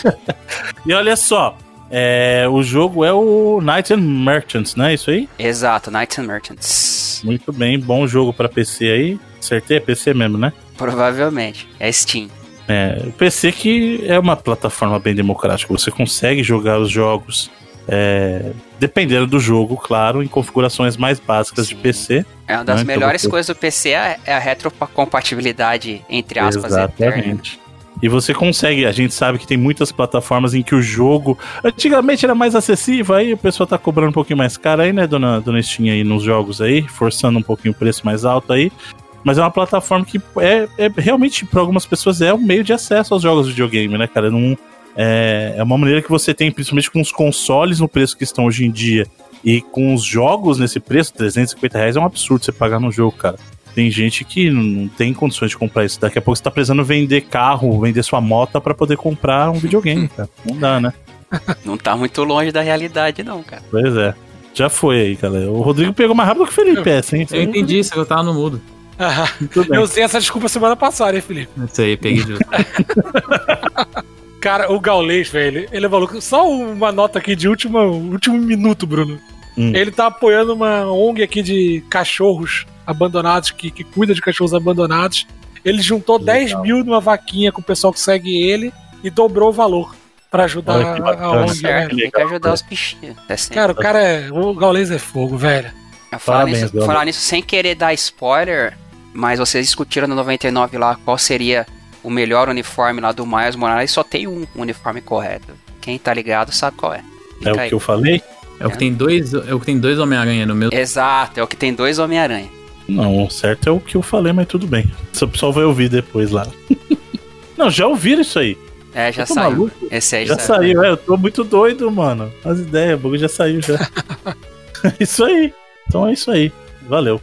[0.86, 1.56] e olha só,
[1.90, 5.28] é, o jogo é o Knights and Merchants, não é isso aí?
[5.38, 7.20] Exato, Knights and Merchants.
[7.22, 9.20] Muito bem, bom jogo para PC aí.
[9.38, 10.52] Acertei, é PC mesmo, né?
[10.76, 12.28] Provavelmente, é Steam.
[12.68, 17.50] É, o PC que é uma plataforma bem democrática, você consegue jogar os jogos
[17.88, 22.24] é, dependendo do jogo, claro, em configurações mais básicas de PC.
[22.46, 22.82] É uma das né?
[22.82, 27.54] Então melhores então, coisas do PC é, é a retrocompatibilidade, entre aspas, Exatamente.
[27.54, 27.66] Eterna.
[28.02, 31.38] E você consegue, a gente sabe que tem muitas plataformas em que o jogo.
[31.64, 35.06] Antigamente era mais acessível, aí o pessoal tá cobrando um pouquinho mais caro aí, né,
[35.06, 38.70] dona, dona Steam aí nos jogos aí, forçando um pouquinho o preço mais alto aí.
[39.26, 42.72] Mas é uma plataforma que é, é realmente, para algumas pessoas, é um meio de
[42.72, 44.30] acesso aos jogos de videogame, né, cara?
[44.30, 44.56] Não,
[44.96, 48.44] é, é uma maneira que você tem, principalmente com os consoles no preço que estão
[48.44, 49.04] hoje em dia
[49.44, 53.16] e com os jogos nesse preço, 350 reais é um absurdo você pagar no jogo,
[53.16, 53.36] cara.
[53.74, 56.00] Tem gente que não tem condições de comprar isso.
[56.00, 59.58] Daqui a pouco você tá precisando vender carro, vender sua moto para poder comprar um
[59.58, 60.30] videogame, cara.
[60.44, 60.92] Não dá, né?
[61.66, 63.64] Não tá muito longe da realidade, não, cara.
[63.68, 64.14] Pois é.
[64.54, 65.50] Já foi aí, cara.
[65.50, 67.26] O Rodrigo pegou mais rápido que o Felipe, essa, hein?
[67.32, 68.62] Eu entendi, você eu tava no mudo.
[68.98, 69.28] Ah,
[69.70, 71.50] eu usei essa desculpa semana passada, hein, Felipe?
[71.64, 72.34] Isso aí, peguei de
[74.40, 76.20] Cara, o Gaulês, velho, ele é maluco.
[76.20, 79.18] Só uma nota aqui de última, último minuto, Bruno.
[79.56, 79.72] Hum.
[79.74, 85.26] Ele tá apoiando uma ONG aqui de cachorros abandonados, que, que cuida de cachorros abandonados.
[85.64, 86.36] Ele juntou Legal.
[86.36, 88.72] 10 mil numa vaquinha com o pessoal que segue ele
[89.02, 89.96] e dobrou o valor
[90.30, 91.56] para ajudar a ONG.
[91.56, 93.16] Certo, tem que ajudar os bichinhos.
[93.28, 94.30] É cara, o cara é.
[94.30, 95.70] O Gaulês é fogo, velho.
[96.18, 98.76] Falar, nisso, falar nisso sem querer dar spoiler,
[99.16, 101.66] mas vocês discutiram no 99 lá qual seria
[102.02, 105.54] o melhor uniforme lá do Miles Morales, só tem um uniforme correto.
[105.80, 107.02] Quem tá ligado sabe qual é.
[107.38, 107.68] Fica é o aí.
[107.68, 108.22] que eu falei?
[108.58, 110.70] É o que tem dois, é o que tem dois Homem-Aranha no meu.
[110.72, 112.48] Exato, é o que tem dois Homem-Aranha.
[112.88, 114.90] Não, o certo é o que eu falei, mas tudo bem.
[115.20, 116.46] O pessoal vai ouvir depois lá.
[117.58, 118.56] Não, já ouviram isso aí.
[118.94, 119.50] É, já saiu.
[119.50, 119.86] Maluco.
[119.90, 120.84] Esse aí já, já saiu.
[120.84, 122.32] É, eu tô muito doido, mano.
[122.44, 123.76] As ideias, o bagulho já saiu já.
[125.00, 125.52] isso aí.
[125.88, 126.52] Então é isso aí.
[126.88, 127.20] Valeu.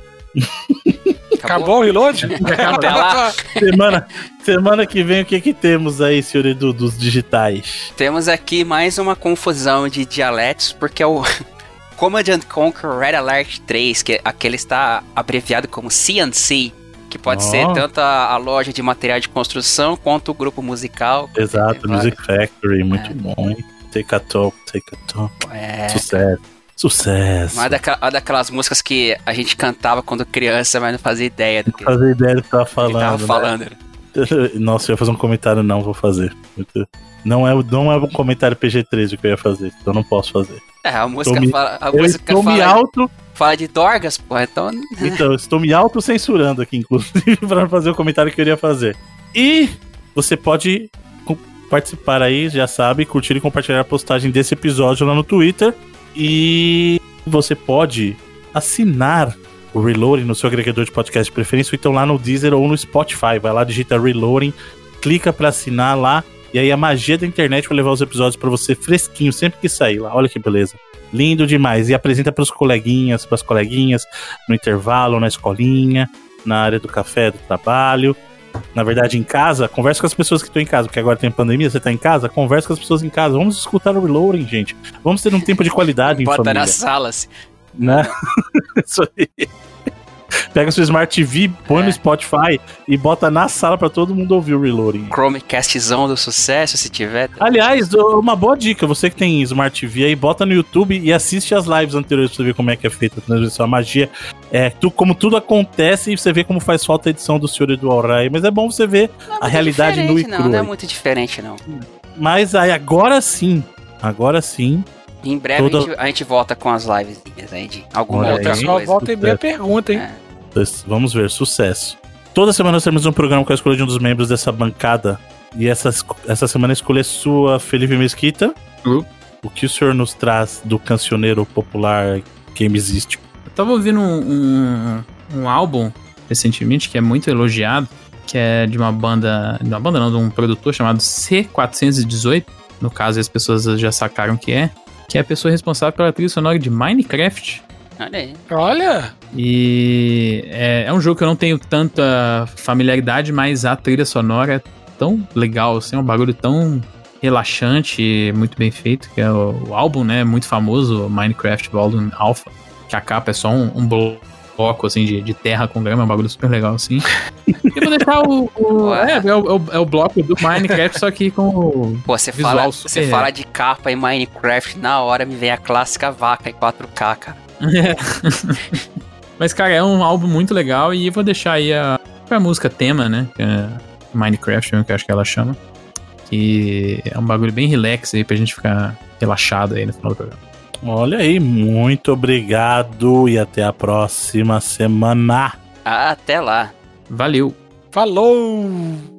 [1.44, 2.26] Acabou, o reload?
[2.36, 3.34] Até lá.
[3.58, 4.08] Semana,
[4.44, 7.92] semana que vem, o que que temos aí, senhor Edu, dos digitais?
[7.98, 11.24] Temos aqui mais uma confusão de dialetos, porque é o
[11.98, 16.72] Command Conquer Red Alert 3, que aquele está abreviado como CNC,
[17.10, 17.48] que pode oh.
[17.48, 21.30] ser tanto a, a, loja de material de construção quanto o grupo musical.
[21.38, 23.14] Exato, Music Factory, muito é.
[23.14, 23.64] bom, hein?
[23.92, 25.34] Take a talk, take a talk.
[25.52, 25.88] É.
[25.90, 26.53] Sucesso.
[26.84, 27.58] Sucesso.
[27.58, 31.64] Uma, daquela, uma daquelas músicas que a gente cantava quando criança, mas não fazia ideia
[31.64, 31.86] do que.
[31.86, 32.94] Não fazia ideia do que tava falando.
[32.94, 33.26] Que tava né?
[33.26, 33.72] falando.
[34.60, 36.36] Nossa, eu ia fazer um comentário, não vou fazer.
[37.24, 40.62] Não é, não é um comentário PG-13 que eu ia fazer, então não posso fazer.
[40.84, 41.78] É, a música me- fala.
[41.80, 43.12] A música estou me fala, auto.
[43.34, 44.70] fala de Dorgas, pô, então.
[45.00, 48.98] Então, eu estou me auto-censurando aqui, inclusive, para fazer o comentário que eu iria fazer.
[49.34, 49.70] E
[50.14, 50.92] você pode
[51.70, 55.74] participar aí, já sabe, curtir e compartilhar a postagem desse episódio lá no Twitter.
[56.16, 58.16] E você pode
[58.54, 59.36] assinar
[59.74, 62.68] o Reloading no seu agregador de podcast de preferência, ou então lá no Deezer ou
[62.68, 63.40] no Spotify.
[63.42, 64.54] Vai lá, digita Reloading,
[65.02, 66.24] clica para assinar lá.
[66.54, 69.68] E aí a magia da internet vai levar os episódios para você fresquinho sempre que
[69.68, 70.16] sair lá.
[70.16, 70.76] Olha que beleza.
[71.12, 71.90] Lindo demais.
[71.90, 74.06] E apresenta pros coleguinhas, pras coleguinhas,
[74.48, 76.08] no intervalo, na escolinha,
[76.46, 78.16] na área do café, do trabalho.
[78.76, 81.30] Na verdade, em casa, conversa com as pessoas que estão em casa, porque agora tem
[81.32, 83.38] pandemia, você tá em casa, conversa com as pessoas em casa.
[83.38, 84.76] Vamos escutar o Reloading, gente.
[85.04, 86.62] Vamos ter um tempo de qualidade em Bota família.
[86.62, 87.28] na sala, assim.
[87.74, 88.08] Né?
[88.86, 89.48] Isso aí.
[90.54, 91.86] Pega sua Smart TV, põe É.
[91.86, 95.08] no Spotify e bota na sala pra todo mundo ouvir o Reloading.
[95.14, 97.30] Chromecastzão do sucesso, se tiver.
[97.40, 101.54] Aliás, uma boa dica, você que tem Smart TV aí, bota no YouTube e assiste
[101.56, 103.66] as lives anteriores pra você ver como é que é feita a transmissão.
[103.66, 104.10] A magia
[104.52, 107.76] é tu, como tudo acontece e você vê como faz falta a edição do Senhor
[107.78, 108.30] do Alray.
[108.30, 110.50] Mas é bom você ver Não é a realidade nua e diferente, Não, crua.
[110.52, 111.56] não é muito diferente, não.
[112.16, 113.64] Mas aí agora sim,
[114.02, 114.84] agora sim,
[115.24, 117.18] Em breve Toda- a, gente, a gente volta com as lives
[117.52, 118.60] aí de alguma Olha outra aí.
[118.60, 118.86] Só coisa.
[118.86, 120.00] volta e meia pergunta, hein?
[120.00, 120.12] É.
[120.88, 121.98] Vamos ver, sucesso.
[122.34, 125.20] Toda semana nós temos um programa com a escolha de um dos membros dessa bancada.
[125.56, 125.90] E essa,
[126.28, 128.54] essa semana a escolha é sua, Felipe Mesquita.
[128.86, 129.06] Uh.
[129.44, 132.22] O que o senhor nos traz do cancioneiro popular
[132.58, 133.24] gamesístico?
[133.46, 135.04] Eu tava ouvindo um, um,
[135.36, 135.92] um álbum
[136.30, 137.88] recentemente que é muito elogiado,
[138.26, 139.60] que é de uma banda.
[139.62, 142.46] De uma banda não, de um produtor chamado C418.
[142.82, 144.72] No caso, as pessoas já sacaram que é.
[145.08, 147.62] Que é a pessoa responsável pela trilha sonora de Minecraft.
[148.00, 148.34] Olha aí.
[148.52, 154.06] Olha, E é, é um jogo que eu não tenho tanta familiaridade, mas a trilha
[154.06, 154.62] sonora é
[154.98, 156.82] tão legal, assim, é um bagulho tão
[157.22, 162.52] relaxante, muito bem feito, que é o, o álbum, né, muito famoso, Minecraft Volume Alpha,
[162.88, 166.06] que a capa é só um, um bloco, assim, de, de terra com grama, é
[166.06, 167.00] um bagulho super legal, assim.
[167.48, 168.52] E eu vou deixar o...
[168.56, 172.00] o- é, é o, é o- é o bloco do Minecraft, só que com o...
[172.06, 175.58] Pô, você fala, super- você fala de capa em Minecraft, na hora me vem a
[175.58, 177.43] clássica vaca em 4K, cara.
[179.40, 182.00] Mas, cara, é um álbum muito legal e eu vou deixar aí a,
[182.30, 183.28] a música tema, né?
[183.36, 183.68] Que é
[184.14, 185.56] Minecraft, que eu acho que ela chama.
[186.30, 190.16] Que é um bagulho bem relax aí pra gente ficar relaxado aí no final do
[190.16, 190.42] programa.
[190.86, 195.54] Olha aí, muito obrigado e até a próxima semana.
[195.84, 196.72] Até lá.
[197.10, 197.56] Valeu!
[197.94, 199.13] falou!